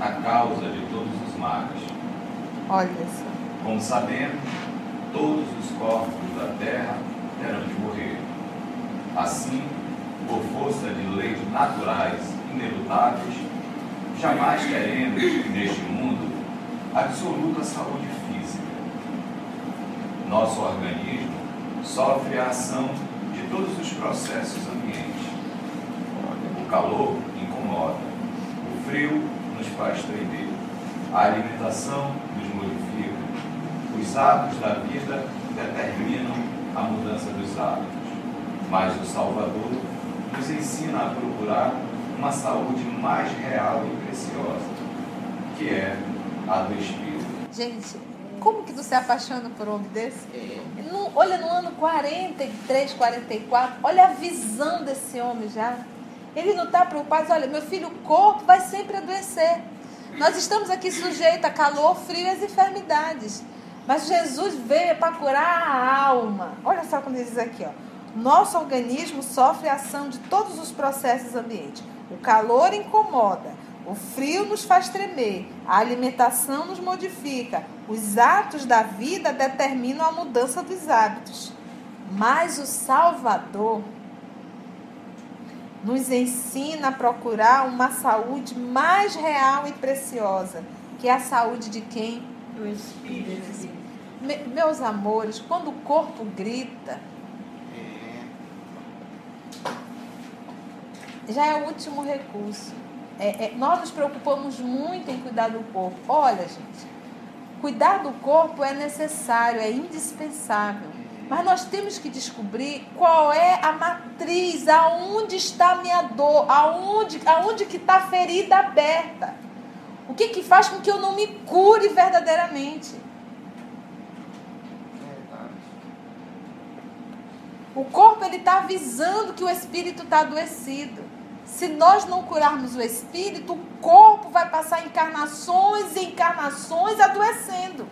a 0.00 0.08
causa 0.22 0.68
de 0.68 0.80
todos 0.92 1.12
os 1.28 1.38
males. 1.38 1.80
Olha 2.68 2.88
só. 2.90 3.24
Como 3.64 3.80
sabemos, 3.80 4.40
todos 5.12 5.46
os 5.60 5.70
corpos 5.78 6.12
da 6.36 6.52
terra 6.58 6.98
terão 7.40 7.62
de 7.62 7.72
morrer. 7.74 8.18
Assim, 9.16 9.62
por 10.28 10.42
força 10.52 10.88
de 10.88 11.16
leis 11.16 11.38
naturais 11.50 12.20
inelutáveis, 12.52 13.34
jamais 14.20 14.62
teremos, 14.62 15.22
neste 15.50 15.80
mundo, 15.80 16.44
absoluta 16.94 17.64
saúde 17.64 18.06
física. 18.26 18.64
Nosso 20.28 20.60
organismo 20.60 21.32
sofre 21.82 22.38
a 22.38 22.48
ação 22.48 22.90
de 23.32 23.42
todos 23.50 23.78
os 23.78 23.92
processos 23.94 24.68
ambientes. 24.68 25.26
O 26.60 26.68
calor 26.68 27.16
incomoda, 27.40 27.96
o 27.96 28.88
frio 28.88 29.22
nos 29.56 29.66
faz 29.68 30.02
tremer, 30.02 30.48
a 31.12 31.20
alimentação 31.20 32.12
nos 32.36 32.54
modifica, 32.54 33.16
os 33.98 34.16
hábitos 34.16 34.58
da 34.58 34.74
vida 34.74 35.24
determinam 35.54 36.34
a 36.76 36.82
mudança 36.82 37.30
dos 37.30 37.58
hábitos. 37.58 37.96
Mas 38.70 39.00
o 39.00 39.04
Salvador 39.06 39.70
nos 40.36 40.50
ensina 40.50 41.06
a 41.06 41.10
procurar 41.14 41.74
uma 42.18 42.32
saúde 42.32 42.82
mais 42.84 43.30
real 43.38 43.84
e 43.86 44.06
preciosa, 44.06 44.66
que 45.56 45.68
é 45.68 45.96
a 46.48 46.62
do 46.62 46.74
Espírito. 46.74 47.26
Gente, 47.52 47.96
como 48.40 48.62
que 48.64 48.72
tu 48.72 48.82
se 48.82 48.94
apaixona 48.94 49.50
por 49.56 49.68
um 49.68 49.76
homem 49.76 49.88
desse? 49.88 50.26
No- 50.90 51.10
olha 51.14 51.38
no 51.38 51.48
ano 51.48 51.70
43, 51.72 52.92
44, 52.94 53.74
olha 53.82 54.04
a 54.04 54.08
visão 54.08 54.84
desse 54.84 55.20
homem 55.20 55.48
já. 55.48 55.76
Ele 56.36 56.54
não 56.54 56.64
está 56.64 56.84
preocupado, 56.84 57.32
olha, 57.32 57.46
meu 57.46 57.62
filho, 57.62 57.88
o 57.88 57.94
corpo 58.06 58.44
vai 58.44 58.60
sempre 58.60 58.96
adoecer. 58.96 59.60
Nós 60.18 60.36
estamos 60.36 60.70
aqui 60.70 60.90
sujeitos 60.90 61.44
a 61.44 61.50
calor, 61.50 61.96
frio 61.96 62.20
e 62.26 62.30
as 62.30 62.42
enfermidades. 62.42 63.42
Mas 63.86 64.06
Jesus 64.06 64.54
veio 64.54 64.96
para 64.96 65.12
curar 65.12 65.62
a 65.66 66.06
alma. 66.06 66.52
Olha 66.64 66.84
só 66.84 67.00
quando 67.00 67.16
ele 67.16 67.24
diz 67.24 67.38
aqui, 67.38 67.64
ó. 67.66 67.70
Nosso 68.18 68.58
organismo 68.58 69.22
sofre 69.22 69.68
a 69.68 69.74
ação 69.74 70.08
de 70.08 70.18
todos 70.18 70.58
os 70.58 70.72
processos 70.72 71.36
ambientes. 71.36 71.84
O 72.10 72.16
calor 72.16 72.74
incomoda, 72.74 73.52
o 73.86 73.94
frio 73.94 74.44
nos 74.46 74.64
faz 74.64 74.88
tremer, 74.88 75.46
a 75.66 75.78
alimentação 75.78 76.66
nos 76.66 76.80
modifica, 76.80 77.62
os 77.88 78.18
atos 78.18 78.64
da 78.64 78.82
vida 78.82 79.32
determinam 79.32 80.04
a 80.04 80.10
mudança 80.12 80.62
dos 80.64 80.88
hábitos. 80.88 81.52
Mas 82.10 82.58
o 82.58 82.66
Salvador 82.66 83.82
nos 85.84 86.10
ensina 86.10 86.88
a 86.88 86.92
procurar 86.92 87.66
uma 87.68 87.92
saúde 87.92 88.58
mais 88.58 89.14
real 89.14 89.68
e 89.68 89.72
preciosa, 89.72 90.64
que 90.98 91.08
é 91.08 91.12
a 91.12 91.20
saúde 91.20 91.70
de 91.70 91.82
quem? 91.82 92.22
Do 92.56 92.66
Espírito. 92.66 93.68
Me- 94.20 94.38
meus 94.52 94.80
amores, 94.80 95.38
quando 95.38 95.68
o 95.70 95.74
corpo 95.84 96.24
grita, 96.36 96.98
já 101.28 101.46
é 101.46 101.54
o 101.54 101.66
último 101.66 102.02
recurso. 102.02 102.72
É- 103.18 103.46
é- 103.46 103.52
nós 103.56 103.80
nos 103.80 103.90
preocupamos 103.90 104.58
muito 104.58 105.10
em 105.10 105.20
cuidar 105.20 105.48
do 105.48 105.60
corpo. 105.72 105.96
Olha, 106.08 106.42
gente, 106.42 106.86
cuidar 107.60 107.98
do 107.98 108.12
corpo 108.20 108.62
é 108.64 108.72
necessário, 108.72 109.60
é 109.60 109.70
indispensável. 109.70 110.88
Mas 111.28 111.44
nós 111.44 111.64
temos 111.66 111.98
que 111.98 112.08
descobrir 112.08 112.88
qual 112.96 113.32
é 113.32 113.60
a 113.62 113.72
matriz, 113.72 114.66
aonde 114.66 115.36
está 115.36 115.72
a 115.72 115.76
minha 115.76 116.02
dor, 116.02 116.50
aonde, 116.50 117.20
aonde 117.26 117.66
que 117.66 117.76
está 117.76 117.96
a 117.96 118.00
ferida 118.08 118.56
aberta. 118.56 119.34
O 120.08 120.14
que, 120.14 120.28
que 120.28 120.42
faz 120.42 120.70
com 120.70 120.80
que 120.80 120.90
eu 120.90 120.98
não 120.98 121.14
me 121.14 121.26
cure 121.26 121.88
verdadeiramente? 121.88 122.94
Verdade. 125.06 125.52
O 127.76 127.84
corpo 127.84 128.24
ele 128.24 128.36
está 128.36 128.58
avisando 128.58 129.34
que 129.34 129.44
o 129.44 129.50
espírito 129.50 130.04
está 130.04 130.20
adoecido. 130.20 131.07
Se 131.58 131.66
nós 131.66 132.04
não 132.04 132.22
curarmos 132.22 132.76
o 132.76 132.80
espírito, 132.80 133.54
o 133.54 133.58
corpo 133.80 134.30
vai 134.30 134.48
passar 134.48 134.86
encarnações 134.86 135.96
e 135.96 136.04
encarnações 136.04 137.00
adoecendo. 137.00 137.84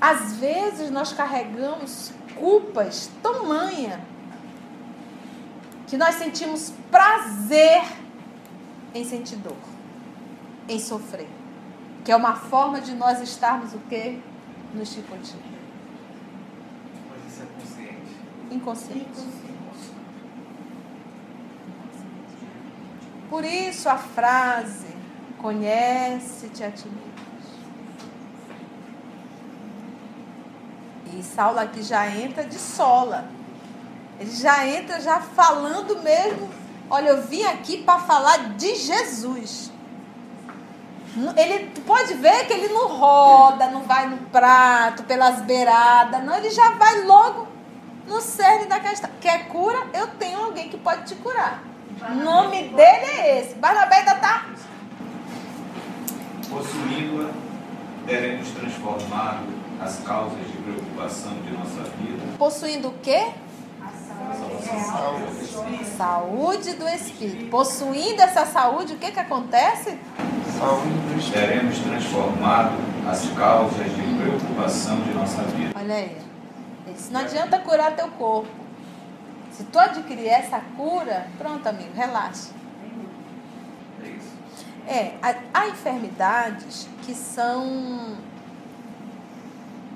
Às 0.00 0.36
vezes 0.36 0.92
nós 0.92 1.12
carregamos 1.12 2.12
culpas 2.36 3.10
tamanha 3.20 4.00
que 5.88 5.96
nós 5.96 6.14
sentimos 6.14 6.72
prazer 6.88 7.82
em 8.94 9.04
sentir 9.04 9.34
dor, 9.34 9.56
em 10.68 10.78
sofrer, 10.78 11.28
que 12.04 12.12
é 12.12 12.14
uma 12.14 12.36
forma 12.36 12.80
de 12.80 12.94
nós 12.94 13.20
estarmos 13.20 13.74
o 13.74 13.80
quê? 13.88 14.20
Nos 14.72 14.90
chicoteando. 14.90 15.42
Mas 17.10 17.32
isso 17.32 17.42
é 17.42 17.46
consciente. 17.60 18.01
Inconsciente. 18.52 19.08
Por 23.30 23.44
isso 23.44 23.88
a 23.88 23.96
frase 23.96 24.94
conhece-te 25.38 26.62
a 26.62 26.70
ti 26.70 26.86
mesmo. 26.86 27.12
E 31.14 31.22
Saulo 31.22 31.58
aqui 31.58 31.82
já 31.82 32.06
entra 32.08 32.44
de 32.44 32.58
sola. 32.58 33.24
Ele 34.20 34.30
já 34.30 34.66
entra 34.66 35.00
já 35.00 35.20
falando 35.20 36.02
mesmo. 36.02 36.50
Olha, 36.90 37.08
eu 37.08 37.22
vim 37.22 37.42
aqui 37.44 37.82
para 37.82 38.00
falar 38.00 38.50
de 38.56 38.74
Jesus. 38.74 39.70
Ele 41.36 41.70
pode 41.86 42.14
ver 42.14 42.46
que 42.46 42.52
ele 42.52 42.68
não 42.68 42.88
roda, 42.88 43.70
não 43.70 43.82
vai 43.82 44.08
no 44.08 44.18
prato, 44.28 45.04
pelas 45.04 45.40
beiradas, 45.42 46.24
não, 46.24 46.34
ele 46.34 46.48
já 46.48 46.70
vai 46.70 47.02
logo 47.02 47.51
no 48.12 48.20
cerne 48.20 48.66
da 48.66 48.78
questão. 48.78 49.08
Quer 49.20 49.48
cura? 49.48 49.86
Eu 49.94 50.08
tenho 50.18 50.38
alguém 50.38 50.68
que 50.68 50.76
pode 50.76 51.06
te 51.06 51.14
curar. 51.16 51.62
O 52.10 52.14
nome 52.14 52.68
dele 52.68 53.06
é 53.06 53.40
esse. 53.40 53.54
Barnabé 53.54 53.96
ainda 53.96 54.14
tá. 54.16 54.46
Possuindo-a, 56.50 57.30
teremos 58.06 58.50
transformado 58.50 59.46
as 59.80 59.98
causas 60.00 60.46
de 60.46 60.58
preocupação 60.58 61.32
de 61.42 61.50
nossa 61.50 61.82
vida 61.98 62.22
Possuindo 62.38 62.88
o 62.88 62.94
quê? 63.02 63.30
Saúde. 64.86 65.84
Saúde 65.96 66.74
do 66.74 66.88
espírito. 66.88 67.50
Possuindo 67.50 68.20
essa 68.20 68.44
saúde, 68.44 68.94
o 68.94 68.98
que 68.98 69.10
que 69.10 69.20
acontece? 69.20 69.98
Saúde 70.58 70.88
do 70.88 71.32
teremos 71.32 71.78
transformado 71.78 72.72
as 73.08 73.26
causas 73.30 73.86
de 73.86 74.22
preocupação 74.22 75.00
de 75.00 75.14
nossa 75.14 75.42
vida. 75.42 75.72
Olha 75.74 75.94
aí. 75.94 76.31
Não 77.10 77.20
adianta 77.20 77.58
curar 77.58 77.94
teu 77.94 78.08
corpo. 78.08 78.62
Se 79.52 79.64
tu 79.64 79.78
adquirir 79.78 80.28
essa 80.28 80.60
cura, 80.76 81.26
pronto, 81.36 81.66
amigo, 81.66 81.92
relaxa. 81.94 82.50
É 84.02 84.08
isso. 84.08 84.32
É, 84.86 85.14
há, 85.52 85.68
enfermidades 85.68 86.88
que 87.02 87.14
são 87.14 88.16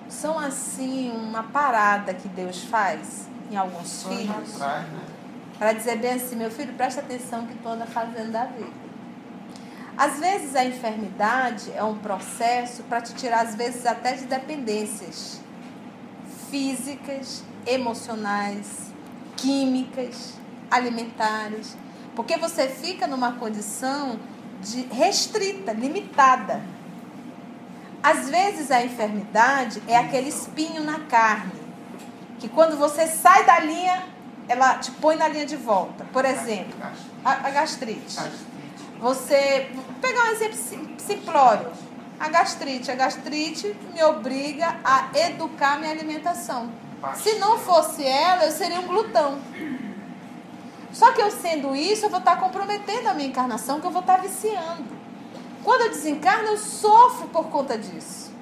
são 0.08 0.38
assim 0.38 1.10
uma 1.10 1.42
parada 1.42 2.14
que 2.14 2.28
Deus 2.28 2.62
faz 2.64 3.28
em 3.50 3.56
alguns 3.56 4.02
filhos 4.04 4.58
né? 4.58 4.86
para 5.58 5.72
dizer 5.72 5.96
bem 5.98 6.12
assim, 6.12 6.36
meu 6.36 6.50
filho, 6.50 6.72
presta 6.74 7.00
atenção 7.00 7.46
que 7.46 7.54
tu 7.54 7.68
anda 7.68 7.86
fazendo 7.86 8.32
da 8.32 8.44
vida. 8.44 8.86
Às 9.96 10.18
vezes 10.18 10.54
a 10.54 10.64
enfermidade 10.64 11.72
é 11.74 11.82
um 11.82 11.96
processo 11.98 12.82
para 12.84 13.00
te 13.00 13.14
tirar 13.14 13.40
às 13.40 13.54
vezes 13.54 13.86
até 13.86 14.12
de 14.12 14.26
dependências 14.26 15.40
físicas, 16.60 17.44
emocionais, 17.66 18.90
químicas, 19.36 20.32
alimentares, 20.70 21.76
porque 22.14 22.38
você 22.38 22.66
fica 22.66 23.06
numa 23.06 23.32
condição 23.32 24.18
de 24.62 24.80
restrita, 24.90 25.72
limitada. 25.74 26.62
Às 28.02 28.30
vezes 28.30 28.70
a 28.70 28.82
enfermidade 28.82 29.82
é 29.86 29.98
aquele 29.98 30.30
espinho 30.30 30.82
na 30.82 31.00
carne, 31.00 31.52
que 32.38 32.48
quando 32.48 32.78
você 32.78 33.06
sai 33.06 33.44
da 33.44 33.60
linha, 33.60 34.04
ela 34.48 34.78
te 34.78 34.90
põe 34.92 35.14
na 35.16 35.28
linha 35.28 35.44
de 35.44 35.56
volta. 35.56 36.06
Por 36.10 36.24
exemplo, 36.24 36.74
a, 37.22 37.32
a 37.32 37.50
gastrite. 37.50 38.16
Você, 38.98 39.70
vou 39.74 39.84
pegar 40.00 40.24
um 40.24 40.30
exemplo 40.30 40.56
sim- 40.56 40.94
simplório. 40.96 41.70
A 42.18 42.28
gastrite. 42.28 42.90
A 42.90 42.94
gastrite 42.94 43.76
me 43.92 44.02
obriga 44.02 44.76
a 44.84 45.08
educar 45.14 45.78
minha 45.78 45.90
alimentação. 45.90 46.70
Se 47.14 47.34
não 47.38 47.58
fosse 47.58 48.04
ela, 48.04 48.44
eu 48.44 48.50
seria 48.50 48.80
um 48.80 48.86
glutão. 48.86 49.38
Só 50.92 51.12
que 51.12 51.20
eu 51.20 51.30
sendo 51.30 51.76
isso, 51.76 52.06
eu 52.06 52.10
vou 52.10 52.20
estar 52.20 52.36
comprometendo 52.36 53.08
a 53.08 53.14
minha 53.14 53.28
encarnação, 53.28 53.80
que 53.80 53.86
eu 53.86 53.90
vou 53.90 54.00
estar 54.00 54.16
viciando. 54.16 54.96
Quando 55.62 55.82
eu 55.82 55.90
desencarno, 55.90 56.48
eu 56.48 56.56
sofro 56.56 57.28
por 57.28 57.48
conta 57.48 57.76
disso. 57.76 58.32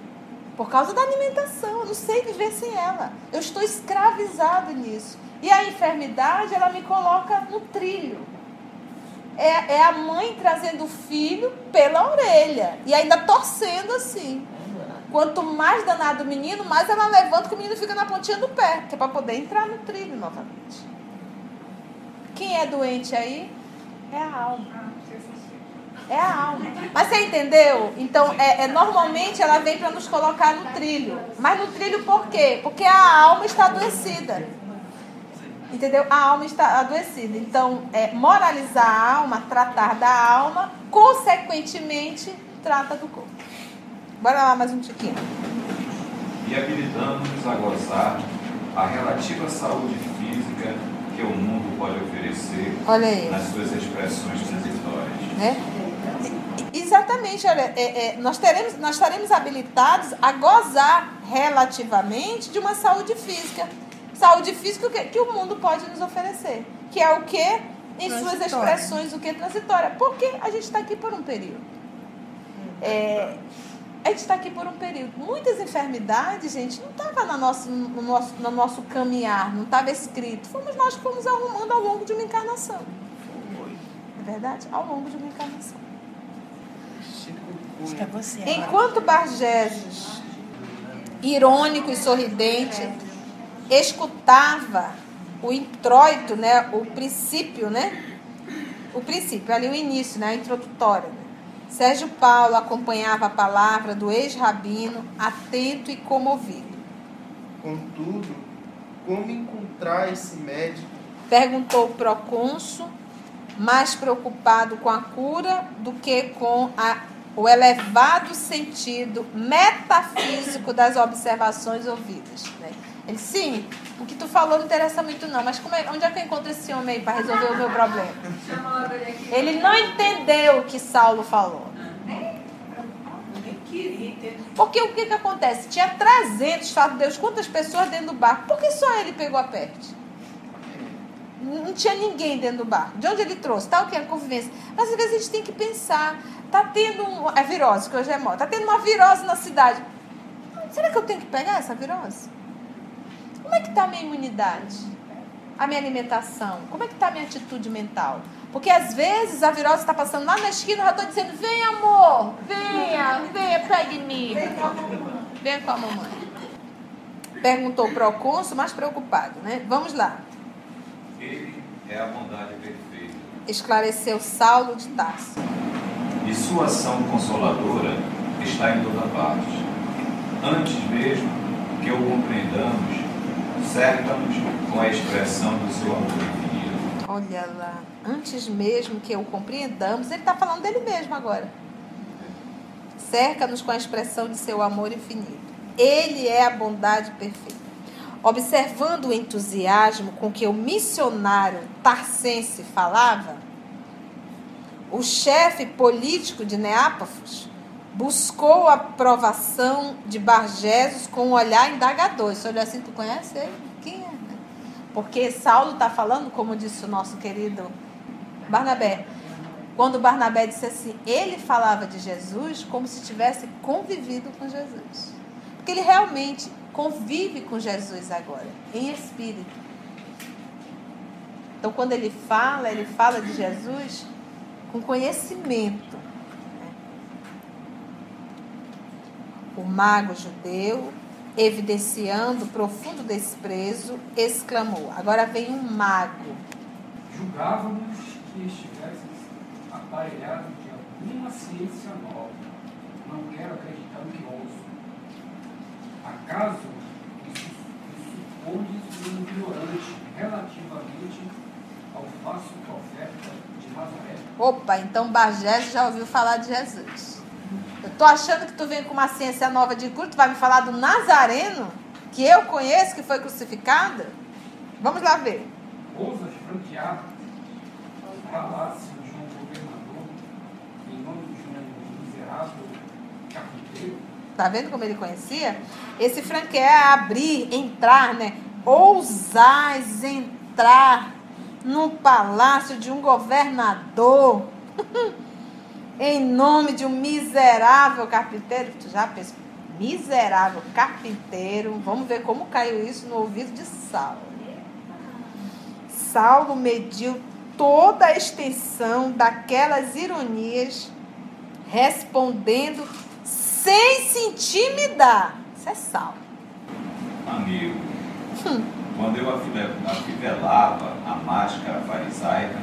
Por 0.56 0.68
causa 0.68 0.92
da 0.92 1.02
alimentação. 1.02 1.80
Eu 1.80 1.86
não 1.86 1.94
sei 1.94 2.22
viver 2.22 2.52
sem 2.52 2.72
ela. 2.76 3.12
Eu 3.32 3.40
estou 3.40 3.62
escravizado 3.62 4.72
nisso. 4.72 5.18
E 5.42 5.50
a 5.50 5.64
enfermidade, 5.64 6.54
ela 6.54 6.70
me 6.70 6.82
coloca 6.82 7.40
no 7.50 7.60
trilho. 7.60 8.24
É, 9.36 9.74
é 9.74 9.82
a 9.84 9.92
mãe 9.92 10.36
trazendo 10.40 10.84
o 10.84 10.88
filho 10.88 11.50
pela 11.72 12.12
orelha. 12.12 12.78
E 12.86 12.94
ainda 12.94 13.18
torcendo 13.18 13.92
assim. 13.94 14.46
Quanto 15.10 15.42
mais 15.42 15.84
danado 15.84 16.24
o 16.24 16.26
menino, 16.26 16.64
mais 16.64 16.88
ela 16.88 17.06
levanta 17.06 17.48
que 17.48 17.54
o 17.54 17.58
menino 17.58 17.76
fica 17.76 17.94
na 17.94 18.04
pontinha 18.04 18.36
do 18.38 18.48
pé. 18.48 18.84
Que 18.88 18.94
é 18.94 18.98
para 18.98 19.08
poder 19.08 19.36
entrar 19.36 19.66
no 19.66 19.78
trilho 19.78 20.16
novamente. 20.16 20.94
Quem 22.34 22.58
é 22.58 22.66
doente 22.66 23.14
aí? 23.14 23.50
É 24.12 24.18
a 24.18 24.42
alma. 24.42 24.92
É 26.08 26.18
a 26.18 26.44
alma. 26.46 26.66
Mas 26.92 27.08
você 27.08 27.26
entendeu? 27.26 27.92
Então, 27.96 28.34
é, 28.38 28.64
é- 28.64 28.68
normalmente 28.68 29.40
ela 29.40 29.58
vem 29.58 29.78
para 29.78 29.90
nos 29.90 30.06
colocar 30.06 30.54
no 30.54 30.72
trilho. 30.72 31.18
Mas 31.38 31.58
no 31.58 31.68
trilho 31.68 32.04
por 32.04 32.26
quê? 32.26 32.60
Porque 32.62 32.84
a 32.84 33.22
alma 33.22 33.46
está 33.46 33.66
adoecida. 33.66 34.46
Entendeu? 35.74 36.06
A 36.08 36.20
alma 36.30 36.44
está 36.46 36.78
adoecida. 36.78 37.36
Então, 37.36 37.82
é, 37.92 38.12
moralizar 38.12 38.86
a 38.88 39.14
alma, 39.16 39.42
tratar 39.48 39.96
da 39.96 40.08
alma, 40.30 40.70
consequentemente, 40.88 42.32
trata 42.62 42.94
do 42.94 43.08
corpo. 43.08 43.28
Bora 44.22 44.40
lá 44.44 44.54
mais 44.56 44.70
um 44.70 44.78
tiquinho. 44.78 45.16
E 46.46 46.54
habilitando-nos 46.54 47.44
a 47.46 47.54
gozar 47.56 48.20
a 48.76 48.86
relativa 48.86 49.48
saúde 49.50 49.94
física 50.18 50.74
que 51.16 51.22
o 51.22 51.30
mundo 51.30 51.76
pode 51.76 51.96
oferecer 52.04 52.76
nas 53.30 53.42
suas 53.48 53.72
expressões 53.72 54.40
transitórias. 54.46 55.36
né? 55.36 55.56
Exatamente, 56.72 57.46
olha, 57.46 57.72
é- 57.76 58.14
é, 58.14 58.16
nós, 58.18 58.38
teremos, 58.38 58.78
nós 58.78 58.94
estaremos 58.96 59.30
habilitados 59.32 60.12
a 60.22 60.32
gozar 60.32 61.14
relativamente 61.28 62.50
de 62.50 62.58
uma 62.60 62.74
saúde 62.74 63.14
física. 63.16 63.68
Saúde 64.14 64.54
física 64.54 64.88
que, 64.88 65.04
que 65.04 65.20
o 65.20 65.32
mundo 65.32 65.56
pode 65.56 65.88
nos 65.90 66.00
oferecer. 66.00 66.64
Que 66.90 67.00
é 67.00 67.12
o 67.18 67.22
que? 67.22 67.60
Em 67.98 68.10
suas 68.10 68.40
expressões, 68.40 69.12
o 69.12 69.18
que 69.18 69.28
é 69.28 69.34
transitória. 69.34 69.90
Porque 69.98 70.26
a 70.40 70.50
gente 70.50 70.64
está 70.64 70.78
aqui 70.78 70.96
por 70.96 71.12
um 71.12 71.22
período. 71.22 71.60
É, 72.80 73.36
a 74.04 74.10
gente 74.10 74.18
está 74.18 74.34
aqui 74.34 74.50
por 74.50 74.66
um 74.66 74.72
período. 74.72 75.12
Muitas 75.16 75.58
enfermidades, 75.58 76.52
gente, 76.52 76.80
não 76.80 76.90
estava 76.90 77.24
no 77.32 77.38
nosso, 77.38 77.70
no, 77.70 78.02
nosso, 78.02 78.34
no 78.38 78.50
nosso 78.50 78.82
caminhar, 78.82 79.54
não 79.54 79.64
estava 79.64 79.90
escrito. 79.90 80.48
Fomos 80.48 80.76
nós 80.76 80.94
que 80.94 81.00
fomos 81.00 81.26
arrumando 81.26 81.72
ao 81.72 81.80
longo 81.80 82.04
de 82.04 82.12
uma 82.12 82.22
encarnação. 82.22 82.80
É 84.20 84.30
verdade? 84.30 84.68
Ao 84.70 84.86
longo 84.86 85.08
de 85.08 85.16
uma 85.16 85.26
encarnação. 85.26 85.78
É. 88.44 88.52
Enquanto 88.54 89.00
Bargeses, 89.00 90.22
irônico 91.22 91.90
e 91.90 91.96
sorridente, 91.96 92.82
escutava 93.70 94.92
o 95.42 95.52
introito, 95.52 96.36
né, 96.36 96.68
o 96.72 96.86
princípio, 96.86 97.70
né? 97.70 98.02
O 98.94 99.00
princípio, 99.00 99.54
ali 99.54 99.68
o 99.68 99.74
início, 99.74 100.20
né, 100.20 100.28
a 100.28 100.34
introdutória. 100.34 101.08
né? 101.08 101.24
Sérgio 101.68 102.08
Paulo 102.08 102.56
acompanhava 102.56 103.26
a 103.26 103.30
palavra 103.30 103.94
do 103.94 104.10
ex-rabino, 104.10 105.04
atento 105.18 105.90
e 105.90 105.96
comovido. 105.96 106.74
Contudo, 107.60 108.34
como 109.06 109.30
encontrar 109.30 110.12
esse 110.12 110.36
médico 110.36 110.94
Perguntou 111.28 111.86
o 111.86 111.94
procônsul, 111.94 112.88
mais 113.58 113.94
preocupado 113.94 114.76
com 114.76 114.90
a 114.90 115.00
cura 115.00 115.64
do 115.78 115.92
que 115.92 116.24
com 116.38 116.70
a, 116.76 116.98
o 117.34 117.48
elevado 117.48 118.34
sentido 118.34 119.24
metafísico 119.34 120.72
das 120.72 120.96
observações 120.96 121.86
ouvidas. 121.86 122.44
Né? 122.60 122.70
Ele, 123.06 123.18
sim, 123.18 123.68
o 124.00 124.06
que 124.06 124.14
tu 124.14 124.26
falou 124.26 124.58
não 124.58 124.64
interessa 124.64 125.02
muito 125.02 125.26
não, 125.26 125.42
mas 125.44 125.58
como 125.58 125.74
é- 125.74 125.84
onde 125.90 126.04
é 126.04 126.10
que 126.10 126.18
eu 126.20 126.24
encontro 126.24 126.50
esse 126.50 126.72
homem 126.72 126.96
aí 126.96 127.02
para 127.02 127.14
resolver 127.18 127.46
o 127.52 127.56
meu 127.56 127.68
problema? 127.70 128.08
Ele 129.30 129.60
não 129.60 129.74
entendeu 129.76 130.60
o 130.60 130.64
que 130.64 130.78
Saulo 130.78 131.22
falou. 131.22 131.66
Porque 134.56 134.80
o 134.80 134.94
que, 134.94 135.06
que 135.06 135.12
acontece? 135.12 135.68
Tinha 135.68 135.88
300, 135.90 136.70
fala 136.70 136.94
Deus, 136.94 137.16
quantas 137.18 137.46
pessoas 137.46 137.88
dentro 137.90 138.06
do 138.06 138.12
barco? 138.14 138.46
Por 138.46 138.56
que 138.58 138.70
só 138.70 138.90
ele 139.00 139.12
pegou 139.12 139.38
a 139.38 139.44
peste? 139.44 139.94
Não 141.42 141.74
tinha 141.74 141.94
ninguém 141.94 142.38
dentro 142.38 142.58
do 142.58 142.64
barco. 142.64 142.96
De 142.96 143.06
onde 143.06 143.20
ele 143.20 143.36
trouxe? 143.36 143.68
Tá 143.68 143.82
o 143.82 143.86
que? 143.86 143.96
A 143.96 144.04
convivência. 144.06 144.50
Mas 144.74 144.88
às 144.88 144.96
vezes 144.96 145.12
a 145.14 145.18
gente 145.18 145.30
tem 145.30 145.42
que 145.42 145.52
pensar. 145.52 146.16
Tá 146.50 146.64
tendo 146.72 147.02
um, 147.04 147.28
a 147.28 147.42
virose, 147.42 147.90
que 147.90 147.96
hoje 147.96 148.10
é 148.10 148.16
moda. 148.16 148.38
Tá 148.38 148.46
tendo 148.46 148.62
uma 148.62 148.78
virose 148.78 149.24
na 149.26 149.36
cidade. 149.36 149.82
Será 150.70 150.88
que 150.90 150.96
eu 150.96 151.02
tenho 151.02 151.20
que 151.20 151.26
pegar 151.26 151.58
essa 151.58 151.74
virose? 151.74 152.30
Como 153.44 153.54
é 153.54 153.60
que 153.60 153.68
está 153.68 153.84
a 153.84 153.86
minha 153.86 154.02
imunidade? 154.02 154.78
A 155.58 155.66
minha 155.66 155.78
alimentação? 155.78 156.60
Como 156.70 156.82
é 156.82 156.88
que 156.88 156.94
está 156.94 157.08
a 157.08 157.10
minha 157.10 157.24
atitude 157.24 157.68
mental? 157.68 158.22
Porque 158.50 158.70
às 158.70 158.94
vezes 158.94 159.42
a 159.42 159.50
virose 159.50 159.80
está 159.80 159.92
passando 159.92 160.24
lá 160.24 160.38
na 160.38 160.48
esquina, 160.48 160.82
eu 160.82 160.86
já 160.86 160.90
estou 160.92 161.06
dizendo, 161.06 161.36
vem 161.36 161.62
amor, 161.64 162.34
venha, 162.48 163.20
venha, 163.32 163.60
pegue-me. 163.60 164.34
Venha 165.42 165.60
com 165.60 165.70
a 165.70 165.76
mamãe. 165.76 166.10
Perguntou 167.42 167.88
o 167.88 167.92
procônsul, 167.92 168.56
mais 168.56 168.72
preocupado, 168.72 169.38
né? 169.42 169.62
Vamos 169.68 169.92
lá. 169.92 170.16
Ele 171.20 171.62
é 171.90 171.98
a 171.98 172.06
bondade 172.06 172.54
perfeita. 172.54 173.14
Esclareceu 173.46 174.18
Saulo 174.18 174.74
de 174.74 174.88
Tarso. 174.88 175.34
E 176.26 176.34
sua 176.34 176.64
ação 176.64 177.02
consoladora 177.02 177.98
está 178.42 178.74
em 178.74 178.82
toda 178.82 179.06
parte. 179.08 179.62
Antes 180.42 180.82
mesmo 180.88 181.28
que 181.82 181.90
o 181.90 181.98
compreendamos, 181.98 183.03
cerca-nos 183.72 184.36
com 184.70 184.80
a 184.80 184.88
expressão 184.88 185.56
do 185.58 185.72
seu 185.72 185.92
amor 185.92 186.10
infinito. 186.10 187.04
Olha 187.08 187.46
lá, 187.56 187.82
antes 188.04 188.48
mesmo 188.48 189.00
que 189.00 189.16
o 189.16 189.24
compreendamos, 189.24 190.10
ele 190.10 190.20
está 190.20 190.34
falando 190.34 190.62
dele 190.62 190.80
mesmo 190.80 191.14
agora. 191.14 191.50
Cerca-nos 193.10 193.62
com 193.62 193.70
a 193.70 193.76
expressão 193.76 194.28
de 194.28 194.36
seu 194.36 194.62
amor 194.62 194.92
infinito. 194.92 195.38
Ele 195.76 196.26
é 196.26 196.44
a 196.44 196.50
bondade 196.50 197.10
perfeita. 197.12 197.64
Observando 198.22 199.06
o 199.06 199.12
entusiasmo 199.12 200.12
com 200.12 200.32
que 200.32 200.46
o 200.46 200.52
missionário 200.52 201.60
tarcense 201.82 202.62
falava, 202.62 203.36
o 204.90 205.02
chefe 205.02 205.66
político 205.66 206.44
de 206.44 206.56
Neápafos 206.56 207.48
buscou 207.94 208.68
a 208.68 208.74
aprovação 208.74 209.96
de 210.06 210.18
Bargesos 210.18 211.06
com 211.06 211.28
um 211.28 211.32
olhar 211.32 211.72
indagador. 211.72 212.32
Esse 212.32 212.46
olhar 212.46 212.62
assim, 212.62 212.80
tu 212.80 212.90
conhece 212.92 213.38
ele? 213.38 213.52
Quem 213.82 214.02
é? 214.02 214.14
Porque 214.92 215.30
Saulo 215.30 215.72
está 215.72 215.90
falando, 215.90 216.30
como 216.30 216.54
disse 216.54 216.84
o 216.84 216.88
nosso 216.88 217.16
querido 217.16 217.70
Barnabé, 218.48 219.06
quando 219.76 219.98
Barnabé 219.98 220.46
disse 220.46 220.66
assim, 220.66 220.94
ele 221.04 221.36
falava 221.36 221.86
de 221.86 221.98
Jesus 221.98 222.64
como 222.70 222.86
se 222.86 223.02
tivesse 223.02 223.48
convivido 223.60 224.30
com 224.38 224.48
Jesus. 224.48 225.12
Porque 225.56 225.72
ele 225.72 225.80
realmente 225.80 226.50
convive 226.72 227.40
com 227.40 227.58
Jesus 227.58 228.12
agora, 228.12 228.46
em 228.72 228.92
espírito. 228.92 229.64
Então, 231.58 231.72
quando 231.72 231.92
ele 231.92 232.10
fala, 232.28 232.70
ele 232.70 232.84
fala 232.84 233.20
de 233.20 233.32
Jesus 233.32 234.06
com 234.70 234.80
conhecimento. 234.80 235.96
O 239.56 239.62
mago 239.62 240.14
judeu, 240.14 240.92
evidenciando 241.36 242.46
profundo 242.46 243.06
desprezo, 243.06 243.98
exclamou: 244.16 244.92
Agora 244.96 245.26
vem 245.26 245.50
um 245.50 245.62
mago. 245.62 246.34
Julgávamos 247.16 247.96
que 248.32 248.46
estivesse 248.46 249.14
aparelhado 249.70 250.48
de 250.62 250.70
alguma 250.70 251.30
ciência 251.30 251.90
nova. 252.02 252.30
Não 253.08 253.22
quero 253.32 253.54
acreditar 253.54 254.00
no 254.04 254.12
que 254.12 254.24
ouço. 254.24 254.64
Acaso 256.04 256.68
supõe 258.44 258.80
um 259.06 259.22
ignorante 259.22 259.96
relativamente 260.16 261.30
ao 261.94 262.04
falso 262.22 262.52
profeta 262.66 263.30
de 263.60 263.68
Nazaré? 263.74 264.16
Opa, 264.38 264.78
então 264.78 265.12
Bagés 265.12 265.72
já 265.72 265.86
ouviu 265.86 266.06
falar 266.06 266.38
de 266.38 266.48
Jesus. 266.48 267.13
Eu 267.84 267.90
tô 267.98 268.04
achando 268.06 268.46
que 268.46 268.54
tu 268.54 268.66
vem 268.66 268.82
com 268.82 268.94
uma 268.94 269.08
ciência 269.08 269.50
nova 269.50 269.76
de 269.76 269.90
culto, 269.90 270.16
vai 270.16 270.30
me 270.30 270.34
falar 270.34 270.60
do 270.60 270.72
Nazareno, 270.72 271.70
que 272.12 272.24
eu 272.24 272.46
conheço, 272.46 272.94
que 272.94 273.02
foi 273.02 273.18
crucificado? 273.18 274.06
Vamos 274.80 275.02
lá 275.02 275.18
ver. 275.18 275.46
Ousas 275.94 276.32
franquear 276.48 277.04
o 278.02 278.32
palácio 278.32 278.90
de 279.02 279.10
um 279.10 279.26
governador 279.38 280.06
em 280.90 280.96
nome 281.02 281.26
de 281.26 281.42
um 281.42 282.06
miserável 282.06 282.64
carpinteiro? 283.30 283.98
Tá 284.34 284.48
vendo 284.48 284.70
como 284.70 284.82
ele 284.82 284.94
conhecia? 284.94 285.60
Esse 286.00 286.22
franquear 286.22 286.72
é 286.72 286.92
abrir, 286.94 287.54
entrar, 287.54 288.14
né? 288.14 288.34
Ousais 288.64 290.02
entrar 290.02 291.12
no 291.62 291.90
palácio 291.90 292.78
de 292.78 292.90
um 292.90 293.02
governador 293.02 294.48
em 295.98 296.24
nome 296.24 296.72
de 296.72 296.84
um 296.84 296.88
miserável 296.88 298.06
carpinteiro. 298.06 298.72
Tu 298.80 298.88
já 298.88 299.06
pensou? 299.06 299.36
Miserável 299.78 300.62
carpinteiro. 300.74 301.80
Vamos 301.84 302.06
ver 302.06 302.22
como 302.22 302.46
caiu 302.46 302.86
isso 302.86 303.06
no 303.06 303.16
ouvido 303.16 303.52
de 303.52 303.64
Saulo. 303.64 304.18
Saulo 305.88 306.54
mediu 306.54 307.20
toda 307.56 308.06
a 308.06 308.16
extensão 308.16 309.10
daquelas 309.10 309.96
ironias, 309.96 310.90
respondendo 311.68 312.86
sem 313.24 314.02
se 314.02 314.18
intimidar. 314.28 315.36
Isso 315.56 315.68
é 315.68 315.74
Saulo. 315.74 316.14
Amigo, 317.26 317.80
quando 318.96 319.18
eu 319.18 319.34
afivelava 319.34 320.92
a 321.06 321.14
máscara 321.16 321.80
farisaica, 321.80 322.58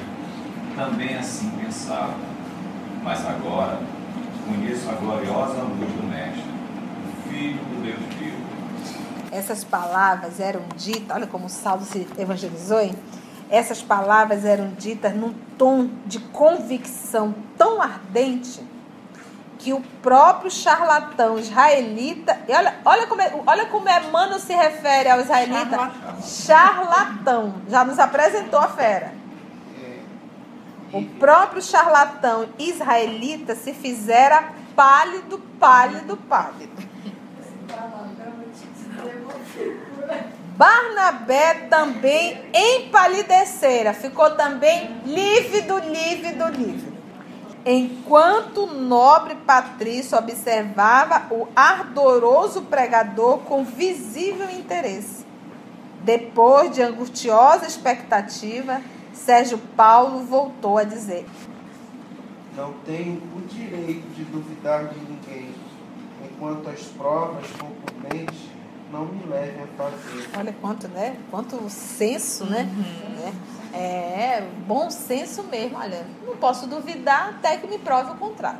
também 0.76 1.18
assim 1.18 1.50
pensava. 1.52 2.31
Mas 3.04 3.26
agora 3.26 3.80
conheço 4.48 4.90
a 4.90 4.94
gloriosa 4.94 5.62
luz 5.64 5.92
do 5.92 6.04
Mestre, 6.08 6.44
o 7.08 7.30
Filho 7.30 7.58
do 7.58 7.84
Deus 7.84 8.00
vivo. 8.16 8.38
Essas 9.32 9.64
palavras 9.64 10.40
eram 10.40 10.62
ditas, 10.76 11.16
olha 11.16 11.28
como 11.28 11.50
Saulo 11.50 11.84
se 11.84 12.08
evangelizou, 12.18 12.80
hein? 12.80 12.96
Essas 13.50 13.82
palavras 13.82 14.46
eram 14.46 14.70
ditas 14.78 15.14
num 15.16 15.34
tom 15.58 15.90
de 16.06 16.20
convicção 16.20 17.34
tão 17.58 17.82
ardente 17.82 18.62
que 19.58 19.74
o 19.74 19.82
próprio 20.02 20.50
charlatão 20.50 21.38
israelita, 21.38 22.40
e 22.48 22.54
olha, 22.54 22.76
olha, 22.84 23.08
como, 23.08 23.22
é, 23.22 23.32
olha 23.46 23.66
como 23.68 23.88
Emmanuel 23.88 24.40
se 24.40 24.54
refere 24.54 25.10
ao 25.10 25.20
israelita, 25.20 25.92
charlatão, 26.24 27.56
já 27.68 27.84
nos 27.84 28.00
apresentou 28.00 28.60
a 28.60 28.68
fera. 28.70 29.21
O 30.94 31.04
próprio 31.18 31.62
charlatão 31.62 32.50
israelita 32.60 33.56
se 33.56 33.74
fizera 33.74 34.54
pálido, 34.76 35.40
pálido, 35.60 36.18
pálido. 36.18 36.92
Barnabé 40.58 41.54
também 41.70 42.44
empalidecera, 42.54 43.94
ficou 43.94 44.32
também 44.36 45.02
lívido, 45.06 45.80
lívido, 45.80 46.48
lívido. 46.50 46.92
Enquanto 47.66 48.66
o 48.66 48.74
nobre 48.74 49.36
patrício 49.36 50.18
observava 50.18 51.34
o 51.34 51.48
ardoroso 51.56 52.64
pregador 52.64 53.40
com 53.40 53.64
visível 53.64 54.50
interesse. 54.50 55.26
Depois 56.04 56.72
de 56.72 56.82
angustiosa 56.82 57.66
expectativa, 57.66 58.82
Sérgio 59.26 59.60
Paulo 59.76 60.26
voltou 60.26 60.78
a 60.78 60.84
dizer: 60.84 61.26
Não 62.56 62.74
tenho 62.86 63.22
o 63.36 63.42
direito 63.48 64.08
de 64.16 64.24
duvidar 64.24 64.86
de 64.86 65.00
ninguém, 65.00 65.54
enquanto 66.26 66.70
as 66.70 66.82
provas 66.86 67.46
concludentes 67.52 68.40
não 68.92 69.06
me 69.06 69.24
levem 69.26 69.64
a 69.64 69.68
fazer. 69.78 70.30
Olha 70.38 70.56
quanto, 70.60 70.88
né? 70.88 71.16
Quanto 71.30 71.70
senso, 71.70 72.46
né? 72.46 72.64
Né? 72.64 73.34
É, 73.74 74.48
bom 74.68 74.90
senso 74.90 75.44
mesmo. 75.44 75.78
Olha, 75.78 76.06
não 76.26 76.36
posso 76.38 76.68
duvidar 76.68 77.30
até 77.30 77.58
que 77.58 77.68
me 77.68 77.78
prove 77.78 78.12
o 78.12 78.16
contrário. 78.16 78.60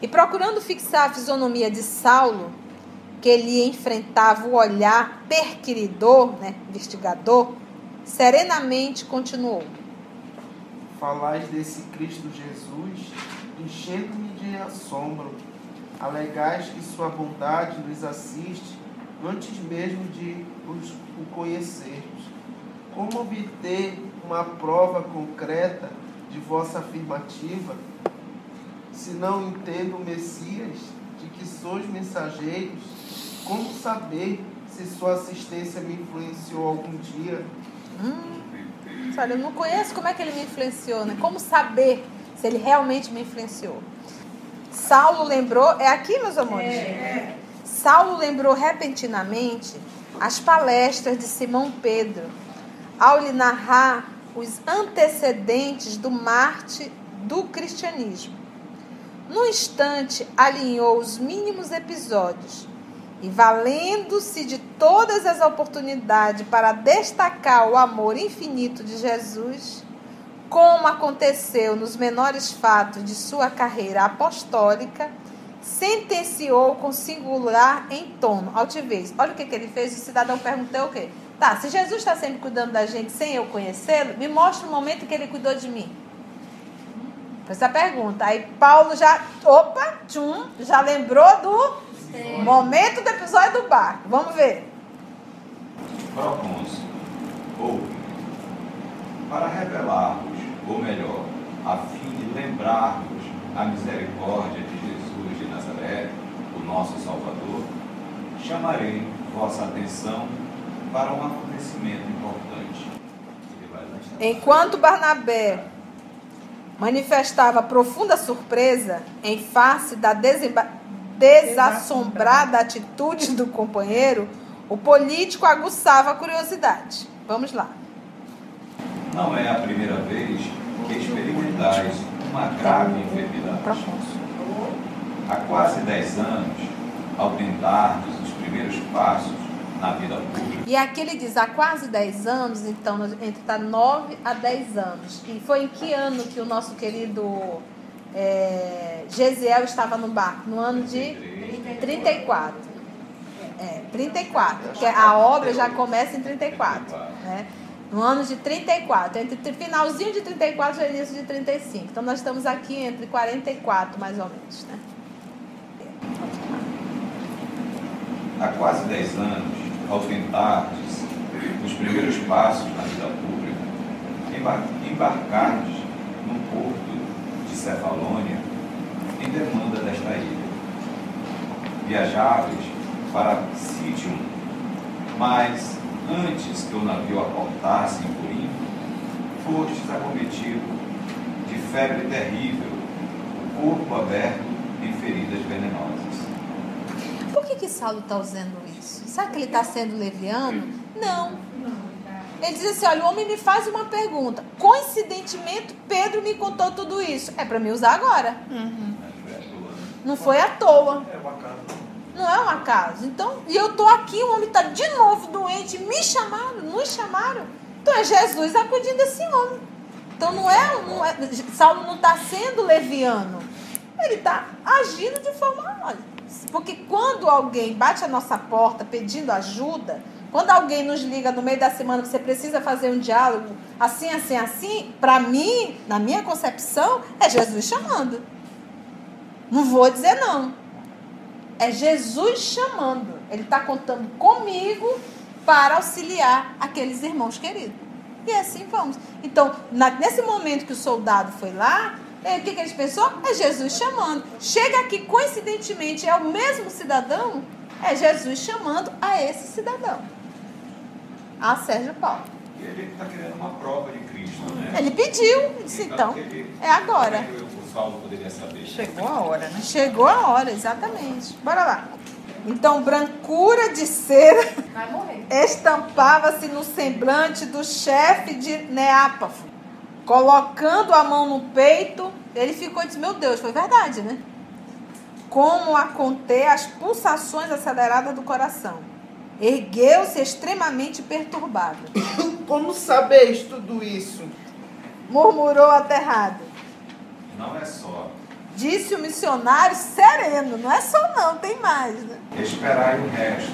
E 0.00 0.06
procurando 0.06 0.60
fixar 0.60 1.08
a 1.08 1.12
fisionomia 1.12 1.70
de 1.70 1.82
Saulo, 1.82 2.52
que 3.20 3.28
ele 3.28 3.64
enfrentava 3.64 4.46
o 4.46 4.54
olhar 4.54 5.24
perquiridor, 5.28 6.32
né? 6.38 6.54
Investigador, 6.68 7.54
serenamente 8.08 9.04
continuou. 9.04 9.62
Falais 10.98 11.46
desse 11.48 11.82
Cristo 11.92 12.28
Jesus, 12.30 13.12
enchendo-me 13.60 14.30
de 14.30 14.56
assombro. 14.56 15.34
Alegais 16.00 16.66
que 16.66 16.82
sua 16.82 17.08
bondade 17.08 17.78
nos 17.80 18.02
assiste 18.02 18.78
antes 19.24 19.56
mesmo 19.58 20.04
de 20.08 20.44
os, 20.66 20.90
o 20.90 21.26
conhecermos. 21.34 22.24
Como 22.94 23.20
obter 23.20 23.98
uma 24.24 24.42
prova 24.42 25.02
concreta 25.02 25.90
de 26.30 26.38
vossa 26.38 26.78
afirmativa, 26.78 27.74
se 28.92 29.10
não 29.10 29.48
entendo 29.48 29.96
o 29.96 30.04
Messias, 30.04 30.78
de 31.20 31.26
que 31.28 31.46
sois 31.46 31.88
mensageiros? 31.88 33.42
Como 33.44 33.72
saber 33.72 34.40
se 34.68 34.86
sua 34.86 35.14
assistência 35.14 35.80
me 35.80 35.94
influenciou 35.94 36.66
algum 36.66 36.96
dia? 36.98 37.44
Olha, 39.18 39.32
eu 39.32 39.38
não 39.38 39.52
conheço 39.52 39.94
como 39.94 40.06
é 40.06 40.14
que 40.14 40.22
ele 40.22 40.32
me 40.32 40.42
influenciou, 40.42 41.04
né? 41.04 41.16
Como 41.20 41.40
saber 41.40 42.04
se 42.40 42.46
ele 42.46 42.58
realmente 42.58 43.10
me 43.10 43.22
influenciou? 43.22 43.82
Saulo 44.70 45.24
lembrou, 45.24 45.72
é 45.80 45.88
aqui, 45.88 46.18
meus 46.20 46.38
amores? 46.38 46.74
Saulo 47.64 48.16
lembrou 48.16 48.54
repentinamente 48.54 49.76
as 50.20 50.38
palestras 50.38 51.18
de 51.18 51.24
Simão 51.24 51.72
Pedro, 51.82 52.24
ao 52.98 53.20
lhe 53.20 53.32
narrar 53.32 54.08
os 54.36 54.60
antecedentes 54.66 55.96
do 55.96 56.10
Marte 56.10 56.90
do 57.24 57.44
cristianismo. 57.44 58.36
No 59.28 59.46
instante, 59.46 60.26
alinhou 60.36 60.98
os 60.98 61.18
mínimos 61.18 61.72
episódios 61.72 62.66
e, 63.20 63.28
valendo-se 63.28 64.44
de 64.44 64.58
todas 64.58 65.26
as 65.26 65.40
oportunidades 65.40 66.46
para 66.48 66.72
destacar 66.72 67.68
o 67.68 67.76
amor 67.76 68.16
infinito 68.16 68.84
de 68.84 68.96
Jesus, 68.96 69.82
como 70.48 70.86
aconteceu 70.86 71.76
nos 71.76 71.96
menores 71.96 72.52
fatos 72.52 73.04
de 73.04 73.14
sua 73.14 73.50
carreira 73.50 74.04
apostólica, 74.04 75.10
sentenciou 75.60 76.76
com 76.76 76.92
singular 76.92 77.86
entono, 77.90 78.52
altivez. 78.54 79.12
Olha 79.18 79.32
o 79.32 79.34
que, 79.34 79.44
que 79.44 79.54
ele 79.54 79.68
fez, 79.68 79.92
o 79.92 80.00
cidadão 80.00 80.38
perguntou 80.38 80.86
o 80.86 80.88
quê? 80.88 81.08
Tá, 81.38 81.56
se 81.56 81.68
Jesus 81.68 81.98
está 81.98 82.16
sempre 82.16 82.38
cuidando 82.38 82.72
da 82.72 82.86
gente 82.86 83.12
sem 83.12 83.34
eu 83.34 83.46
conhecê-lo, 83.46 84.16
me 84.16 84.28
mostra 84.28 84.66
o 84.66 84.70
momento 84.70 85.06
que 85.06 85.14
ele 85.14 85.28
cuidou 85.28 85.54
de 85.54 85.68
mim. 85.68 85.90
Essa 87.48 87.68
pergunta. 87.68 88.26
Aí 88.26 88.46
Paulo 88.58 88.94
já, 88.94 89.22
opa, 89.44 89.98
tchum, 90.06 90.44
já 90.60 90.80
lembrou 90.80 91.40
do 91.40 91.87
momento 92.42 93.02
do 93.02 93.10
episódio 93.10 93.62
do 93.62 93.68
barco. 93.68 94.08
Vamos 94.08 94.34
ver. 94.34 94.68
Procônsul, 96.14 96.84
ouve, 97.60 97.96
para 99.30 99.46
revelar-vos, 99.48 100.38
ou 100.66 100.78
melhor, 100.78 101.24
a 101.64 101.76
fim 101.76 102.10
de 102.10 102.34
lembrar-vos 102.34 103.22
a 103.56 103.64
misericórdia 103.64 104.62
de 104.62 104.78
Jesus 104.80 105.38
de 105.38 105.44
Nazaré, 105.46 106.10
o 106.56 106.64
nosso 106.64 106.98
Salvador, 106.98 107.64
chamarei 108.42 109.06
vossa 109.34 109.64
atenção 109.64 110.28
para 110.92 111.12
um 111.12 111.26
acontecimento 111.26 112.08
importante. 112.08 112.88
Enquanto 114.20 114.78
Barnabé 114.78 115.64
manifestava 116.78 117.62
profunda 117.62 118.16
surpresa 118.16 119.02
em 119.22 119.38
face 119.38 119.96
da 119.96 120.12
desassombrada 121.18 122.58
atitude 122.58 123.32
do 123.32 123.46
companheiro, 123.46 124.28
o 124.68 124.76
político 124.76 125.44
aguçava 125.44 126.10
a 126.10 126.14
curiosidade. 126.14 127.08
Vamos 127.26 127.52
lá. 127.52 127.68
Não 129.14 129.36
é 129.36 129.50
a 129.50 129.56
primeira 129.56 129.96
vez 129.96 130.40
que 130.86 130.98
experimentais 130.98 131.96
uma 132.30 132.48
grave 132.48 133.00
enfermidade. 133.00 133.84
Há 135.28 135.36
quase 135.36 135.80
10 135.80 136.18
anos, 136.18 136.56
ao 137.18 137.32
tentarmos 137.32 138.14
os 138.22 138.30
primeiros 138.34 138.76
passos 138.92 139.32
na 139.80 139.92
vida 139.92 140.16
pública, 140.16 140.64
E 140.66 140.74
aqui 140.74 141.00
ele 141.00 141.16
diz, 141.16 141.36
há 141.36 141.46
quase 141.46 141.88
10 141.88 142.26
anos, 142.26 142.66
então, 142.66 143.04
entre 143.04 143.42
tá 143.46 143.58
9 143.58 144.18
a 144.24 144.34
10 144.34 144.76
anos. 144.76 145.22
E 145.26 145.40
foi 145.40 145.64
em 145.64 145.68
que 145.68 145.92
ano 145.92 146.24
que 146.24 146.40
o 146.40 146.46
nosso 146.46 146.74
querido 146.74 147.60
é, 148.14 149.04
Gesiel 149.08 149.64
estava 149.64 149.96
no 149.96 150.08
barco? 150.08 150.48
No 150.48 150.58
ano 150.58 150.82
de 150.82 151.14
34. 151.80 152.54
É, 153.58 153.82
34. 153.92 154.72
Que 154.72 154.86
a 154.86 155.16
obra 155.16 155.52
já 155.52 155.70
começa 155.70 156.16
em 156.16 156.20
34. 156.20 156.96
Né? 156.96 157.46
No 157.90 158.02
ano 158.02 158.24
de 158.24 158.36
34. 158.36 159.20
Entre 159.20 159.52
finalzinho 159.52 160.12
de 160.12 160.20
34 160.20 160.82
e 160.82 160.88
início 160.90 161.14
de 161.14 161.22
35. 161.22 161.86
Então 161.90 162.02
nós 162.02 162.18
estamos 162.18 162.46
aqui 162.46 162.76
entre 162.76 163.06
44, 163.06 163.98
mais 163.98 164.18
ou 164.18 164.28
menos. 164.28 164.64
Né? 164.64 164.78
há 168.40 168.48
quase 168.48 168.84
10 168.86 169.18
anos, 169.18 169.58
ao 169.90 170.00
tentardes 170.00 171.04
os 171.64 171.72
primeiros 171.74 172.16
passos 172.18 172.68
na 172.76 172.82
vida 172.82 173.06
pública, 173.06 173.58
embar 174.36 174.62
embarcardes 174.90 175.76
no 176.26 176.38
porto 176.50 176.87
Cefalônia 177.58 178.38
em 179.20 179.28
demanda 179.30 179.80
desta 179.80 180.10
ilha. 180.16 180.48
Viajáveis 181.88 182.64
para 183.12 183.42
Sítium, 183.56 184.16
mas 185.18 185.76
antes 186.08 186.64
que 186.64 186.76
o 186.76 186.84
navio 186.84 187.20
aportasse 187.20 188.04
em 188.04 188.12
Corinto, 188.14 188.48
fostes 189.44 189.90
acometido 189.90 190.78
de 191.48 191.58
febre 191.72 192.06
terrível, 192.08 192.70
o 193.44 193.60
corpo 193.60 193.94
aberto 193.94 194.40
em 194.82 194.92
feridas 194.92 195.40
venenosas. 195.42 196.28
Por 197.32 197.44
que, 197.44 197.56
que 197.56 197.68
Saulo 197.68 198.00
está 198.00 198.18
usando 198.18 198.56
isso? 198.78 199.02
Será 199.06 199.26
que 199.26 199.36
ele 199.36 199.44
está 199.46 199.64
sendo 199.64 199.98
leviano? 199.98 200.68
Não. 200.94 201.47
Ele 202.42 202.52
diz 202.52 202.66
assim: 202.66 202.86
olha, 202.86 203.04
o 203.04 203.08
homem 203.08 203.26
me 203.26 203.36
faz 203.36 203.66
uma 203.66 203.84
pergunta. 203.86 204.44
Coincidentemente, 204.58 205.74
Pedro 205.88 206.22
me 206.22 206.34
contou 206.34 206.70
tudo 206.72 207.00
isso. 207.02 207.32
É 207.36 207.44
para 207.44 207.58
me 207.58 207.70
usar 207.70 207.94
agora. 207.94 208.36
Não 210.04 210.16
foi 210.16 210.40
à 210.40 210.48
toa. 210.48 211.04
É 211.12 211.16
bacana. 211.16 211.58
Não 212.14 212.28
é 212.28 212.40
um 212.40 212.48
acaso. 212.48 213.06
Então, 213.06 213.42
e 213.46 213.54
eu 213.54 213.76
tô 213.76 213.86
aqui, 213.86 214.20
o 214.22 214.32
homem 214.34 214.48
está 214.48 214.62
de 214.62 214.88
novo 214.88 215.28
doente. 215.28 215.78
Me 215.78 216.02
chamaram, 216.02 216.62
nos 216.62 216.92
chamaram. 216.92 217.46
Então 217.80 217.94
é 217.94 218.04
Jesus 218.04 218.56
acudindo 218.56 219.00
esse 219.02 219.22
homem. 219.22 219.60
Então 220.16 220.32
não 220.32 220.50
é, 220.50 220.82
não 220.82 221.04
é 221.04 221.16
Saulo 221.54 221.84
não 221.84 221.94
está 221.94 222.16
sendo 222.16 222.62
leviano. 222.62 223.38
Ele 224.00 224.14
está 224.14 224.46
agindo 224.64 225.20
de 225.20 225.32
forma. 225.32 225.78
Olha, 225.82 225.98
porque 226.50 226.74
quando 226.88 227.28
alguém 227.28 227.74
bate 227.74 228.04
a 228.04 228.08
nossa 228.08 228.36
porta 228.36 228.84
pedindo 228.84 229.30
ajuda, 229.30 230.02
quando 230.30 230.50
alguém 230.50 230.84
nos 230.84 231.00
liga 231.00 231.32
no 231.32 231.42
meio 231.42 231.58
da 231.58 231.70
semana 231.70 232.04
você 232.04 232.18
precisa 232.18 232.60
fazer 232.60 232.90
um 232.90 232.98
diálogo 232.98 233.56
assim, 233.78 234.10
assim, 234.10 234.36
assim, 234.36 234.92
para 235.00 235.20
mim, 235.20 235.76
na 235.86 235.98
minha 235.98 236.22
concepção, 236.22 237.00
é 237.20 237.30
Jesus 237.30 237.64
chamando. 237.64 238.20
Não 239.50 239.64
vou 239.64 239.90
dizer 239.90 240.14
não. 240.16 240.52
É 241.58 241.72
Jesus 241.72 242.40
chamando. 242.40 243.18
Ele 243.30 243.42
está 243.42 243.60
contando 243.60 244.08
comigo 244.18 244.98
para 245.46 245.76
auxiliar 245.76 246.54
aqueles 246.60 247.02
irmãos 247.02 247.38
queridos. 247.38 247.74
E 248.26 248.32
assim 248.32 248.66
vamos. 248.70 248.98
Então, 249.22 249.54
na- 249.72 249.90
nesse 249.90 250.20
momento 250.22 250.66
que 250.66 250.72
o 250.72 250.76
soldado 250.76 251.32
foi 251.32 251.52
lá, 251.52 251.98
é, 252.22 252.36
o 252.36 252.42
que, 252.42 252.52
que 252.54 252.60
eles 252.60 252.72
pensou? 252.72 253.10
É 253.24 253.32
Jesus 253.32 253.72
chamando. 253.78 254.22
Chega 254.38 254.80
aqui, 254.80 255.00
coincidentemente, 255.06 256.06
é 256.06 256.14
o 256.14 256.24
mesmo 256.24 256.68
cidadão, 256.68 257.42
é 257.82 257.96
Jesus 257.96 258.40
chamando 258.40 258.92
a 259.00 259.22
esse 259.22 259.48
cidadão. 259.52 260.00
A 261.40 261.56
Sérgio 261.56 261.94
Paulo. 261.94 262.22
E 262.58 262.62
ele 262.64 262.90
está 262.92 263.04
querendo 263.04 263.34
uma 263.36 263.50
prova 263.50 263.92
de 263.92 263.98
Cristo, 264.00 264.42
né? 264.54 264.74
Ele 264.78 264.90
pediu, 264.90 265.40
ele 265.40 265.62
disse, 265.64 265.82
então, 265.84 266.16
ele- 266.16 266.52
é 266.60 266.70
agora. 266.70 267.18
como 267.24 267.36
que 267.48 267.58
O 267.68 267.72
Saulo 267.72 268.00
poderia 268.00 268.30
saber. 268.30 268.64
Chegou 268.66 269.06
a 269.06 269.20
hora, 269.20 269.48
né? 269.48 269.60
Chegou 269.62 270.08
a 270.08 270.28
hora, 270.28 270.50
exatamente. 270.50 271.34
Bora 271.44 271.64
lá. 271.64 271.84
Então, 272.46 272.82
brancura 272.82 273.72
de 273.74 273.86
cera 273.86 274.40
estampava-se 275.44 276.46
no 276.48 276.64
semblante 276.64 277.46
do 277.46 277.62
chefe 277.64 278.34
de 278.34 278.56
Neápafo. 278.72 279.44
Colocando 280.06 280.94
a 280.94 281.04
mão 281.04 281.28
no 281.28 281.40
peito, 281.50 282.10
ele 282.34 282.54
ficou 282.54 282.82
e 282.82 282.86
disse: 282.86 282.98
Meu 282.98 283.14
Deus, 283.14 283.38
foi 283.40 283.52
verdade, 283.52 284.00
né? 284.02 284.18
Como 285.28 285.76
a 285.76 285.88
conter 285.88 286.46
as 286.48 286.66
pulsações 286.66 287.50
aceleradas 287.52 288.14
do 288.14 288.22
coração. 288.22 288.78
Ergueu-se 289.40 290.20
extremamente 290.20 291.02
perturbado. 291.02 291.78
Como 292.46 292.72
sabeis 292.74 293.42
tudo 293.42 293.84
isso? 293.84 294.22
Murmurou 295.08 295.70
aterrado. 295.70 296.40
Não 297.38 297.56
é 297.56 297.64
só. 297.64 298.10
Disse 298.56 298.94
o 298.94 298.98
missionário 298.98 299.76
sereno. 299.76 300.58
Não 300.58 300.72
é 300.72 300.80
só, 300.80 300.98
não, 301.14 301.36
tem 301.38 301.58
mais, 301.60 301.94
né? 302.02 302.18
Esperai 302.40 302.98
o 302.98 303.08
resto. 303.10 303.52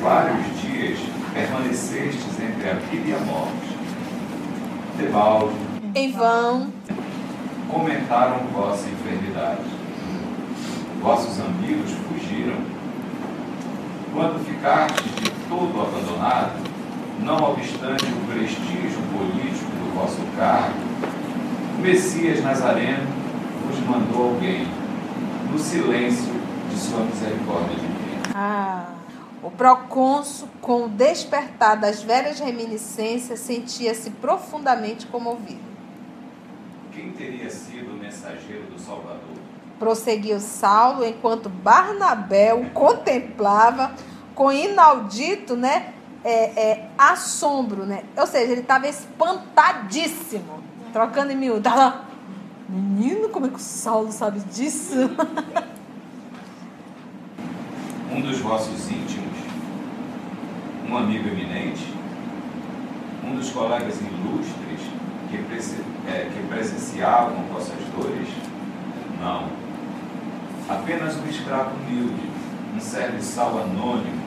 Vários 0.00 0.60
dias 0.60 0.98
permanecestes 1.34 2.40
entre 2.40 2.70
a 2.70 2.74
vida 2.74 3.10
e 3.10 3.14
a 3.14 3.18
morte. 3.18 3.76
Debalde, 4.96 5.54
Em 5.94 6.12
vão, 6.12 6.72
comentaram 7.68 8.46
vossa 8.46 8.88
enfermidade. 8.88 9.64
Vossos 11.02 11.38
amigos 11.40 11.90
fugiram. 12.08 12.75
Quando 14.16 14.42
ficastes 14.46 15.14
de 15.16 15.30
todo 15.46 15.78
abandonado, 15.78 16.58
não 17.20 17.52
obstante 17.52 18.06
o 18.06 18.26
prestígio 18.26 18.98
político 19.12 19.70
do 19.72 19.94
vosso 19.94 20.22
cargo, 20.34 20.74
o 21.76 21.82
Messias 21.82 22.42
Nazareno 22.42 23.06
vos 23.66 23.78
mandou 23.80 24.30
alguém, 24.30 24.66
no 25.52 25.58
silêncio 25.58 26.32
de 26.70 26.78
sua 26.78 27.00
misericórdia 27.00 27.76
divina. 27.76 28.22
Ah, 28.34 28.86
o 29.42 29.50
procônsul, 29.50 30.48
com 30.62 30.86
o 30.86 30.88
despertar 30.88 31.76
das 31.76 32.02
velhas 32.02 32.40
reminiscências, 32.40 33.40
sentia-se 33.40 34.08
profundamente 34.12 35.06
comovido. 35.08 35.60
Quem 36.90 37.12
teria 37.12 37.50
sido 37.50 37.92
o 37.92 37.98
mensageiro 37.98 38.62
do 38.62 38.80
Salvador? 38.80 39.35
Prosseguiu 39.78 40.40
Saulo, 40.40 41.04
enquanto 41.04 41.48
Barnabé 41.48 42.54
o 42.54 42.70
contemplava 42.70 43.92
com 44.34 44.50
inaudito 44.50 45.56
né, 45.56 45.92
é, 46.24 46.44
é, 46.60 46.88
assombro. 46.96 47.84
Né? 47.84 48.04
Ou 48.16 48.26
seja, 48.26 48.52
ele 48.52 48.60
estava 48.62 48.88
espantadíssimo. 48.88 50.64
Trocando 50.92 51.32
em 51.32 51.36
miúdo. 51.36 51.68
Menino, 52.68 53.28
como 53.28 53.46
é 53.46 53.48
que 53.48 53.56
o 53.56 53.58
Saulo 53.58 54.10
sabe 54.12 54.40
disso? 54.40 54.94
Um 58.08 58.20
dos 58.22 58.38
vossos 58.38 58.90
íntimos? 58.90 59.36
Um 60.88 60.96
amigo 60.96 61.28
eminente? 61.28 61.92
Um 63.22 63.34
dos 63.34 63.50
colegas 63.50 63.96
ilustres 64.00 64.80
que, 65.28 65.36
é, 66.10 66.30
que 66.32 66.48
presenciavam 66.48 67.42
vossas 67.52 67.76
dores? 67.94 68.28
Não. 69.20 69.65
Apenas 70.68 71.16
um 71.16 71.28
escravo 71.28 71.70
humilde, 71.76 72.28
um 72.74 72.80
serviçal 72.80 73.58
anônimo 73.58 74.20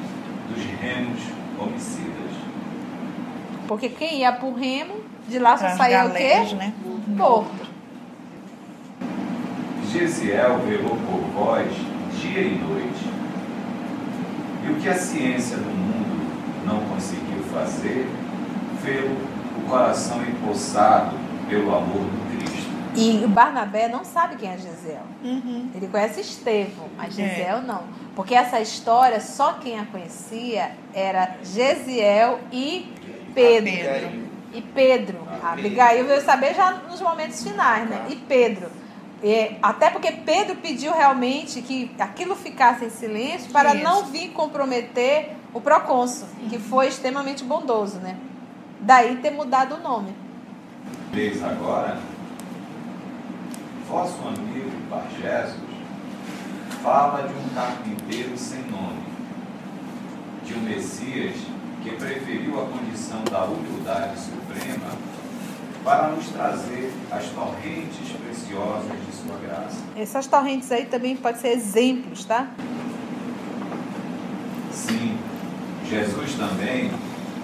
dos 0.50 0.64
remos 0.64 1.22
homicidas. 1.60 2.32
Porque 3.68 3.90
quem 3.90 4.20
ia 4.20 4.32
pro 4.32 4.54
remo, 4.54 4.96
de 5.28 5.38
lá 5.38 5.58
só 5.58 5.70
saía 5.70 6.06
o 6.06 6.12
quê? 6.12 6.56
né? 6.56 6.74
Porto. 7.18 7.68
Gesiel 9.92 10.60
velou 10.60 10.96
por 10.98 11.22
vós 11.34 11.72
dia 12.20 12.42
e 12.42 12.58
noite. 12.58 13.10
E 14.66 14.72
o 14.72 14.76
que 14.76 14.88
a 14.88 14.96
ciência 14.96 15.58
do 15.58 15.70
mundo 15.70 16.66
não 16.66 16.80
conseguiu 16.86 17.44
fazer, 17.54 18.08
fê-lo 18.84 19.18
o 19.58 19.70
coração 19.70 20.22
empossado 20.24 21.16
pelo 21.50 21.76
amor 21.76 22.02
do. 22.02 22.19
E 22.96 23.24
o 23.24 23.28
Barnabé 23.28 23.88
não 23.88 24.04
sabe 24.04 24.36
quem 24.36 24.50
é 24.50 24.58
Gisel. 24.58 25.04
Uhum. 25.24 25.70
Ele 25.76 25.88
conhece 25.88 26.22
Estevão, 26.22 26.90
mas 26.98 27.18
É. 27.18 27.30
Gisel 27.30 27.62
não. 27.62 27.84
Porque 28.16 28.34
essa 28.36 28.60
história, 28.60 29.20
só 29.22 29.54
quem 29.54 29.80
a 29.80 29.86
conhecia 29.86 30.72
era 30.94 31.36
Gesiel 31.44 32.40
e 32.52 32.92
Pedro. 33.34 33.72
Pedro. 33.72 34.30
E 34.54 34.62
Pedro. 34.62 35.18
A 35.44 35.54
Abigail 35.54 36.06
veio 36.06 36.22
saber 36.22 36.56
já 36.56 36.72
nos 36.90 37.00
momentos 37.00 37.44
finais, 37.44 37.88
né? 37.88 38.08
E 38.10 38.16
Pedro. 38.16 38.68
É, 39.22 39.56
até 39.62 39.90
porque 39.90 40.12
Pedro 40.12 40.56
pediu 40.56 40.94
realmente 40.94 41.62
que 41.62 41.92
aquilo 42.00 42.36
ficasse 42.36 42.86
em 42.86 42.90
silêncio 42.90 43.52
para 43.52 43.76
Isso. 43.76 43.84
não 43.84 44.06
vir 44.06 44.30
comprometer 44.30 45.36
o 45.54 45.60
procônsul, 45.60 46.28
que 46.50 46.58
foi 46.58 46.88
extremamente 46.88 47.44
bondoso, 47.44 47.98
né? 48.00 48.16
Daí 48.80 49.18
ter 49.18 49.32
mudado 49.32 49.76
o 49.76 49.80
nome. 49.80 50.14
Leis 51.14 51.44
agora, 51.44 51.98
vosso 53.90 54.20
amigo 54.28 54.70
Bargesos 54.88 55.58
fala 56.84 57.28
de 57.28 57.34
um 57.34 57.50
carpinteiro 57.56 58.38
sem 58.38 58.62
nome, 58.70 59.02
de 60.46 60.54
um 60.54 60.62
Messias 60.62 61.36
que 61.82 61.90
preferiu 61.96 62.62
a 62.62 62.66
condição 62.68 63.24
da 63.32 63.46
humildade 63.46 64.20
suprema 64.20 64.92
para 65.84 66.10
nos 66.10 66.28
trazer 66.30 66.94
as 67.12 67.26
torrentes 67.30 68.12
preciosas 68.24 68.92
de 68.92 69.16
sua 69.16 69.38
graça. 69.40 69.78
Essas 69.96 70.28
torrentes 70.28 70.72
aí 70.72 70.86
também 70.86 71.16
podem 71.16 71.42
ser 71.42 71.50
exemplos, 71.50 72.26
tá? 72.26 72.48
Sim, 74.72 75.18
Jesus 75.90 76.36
também, 76.36 76.92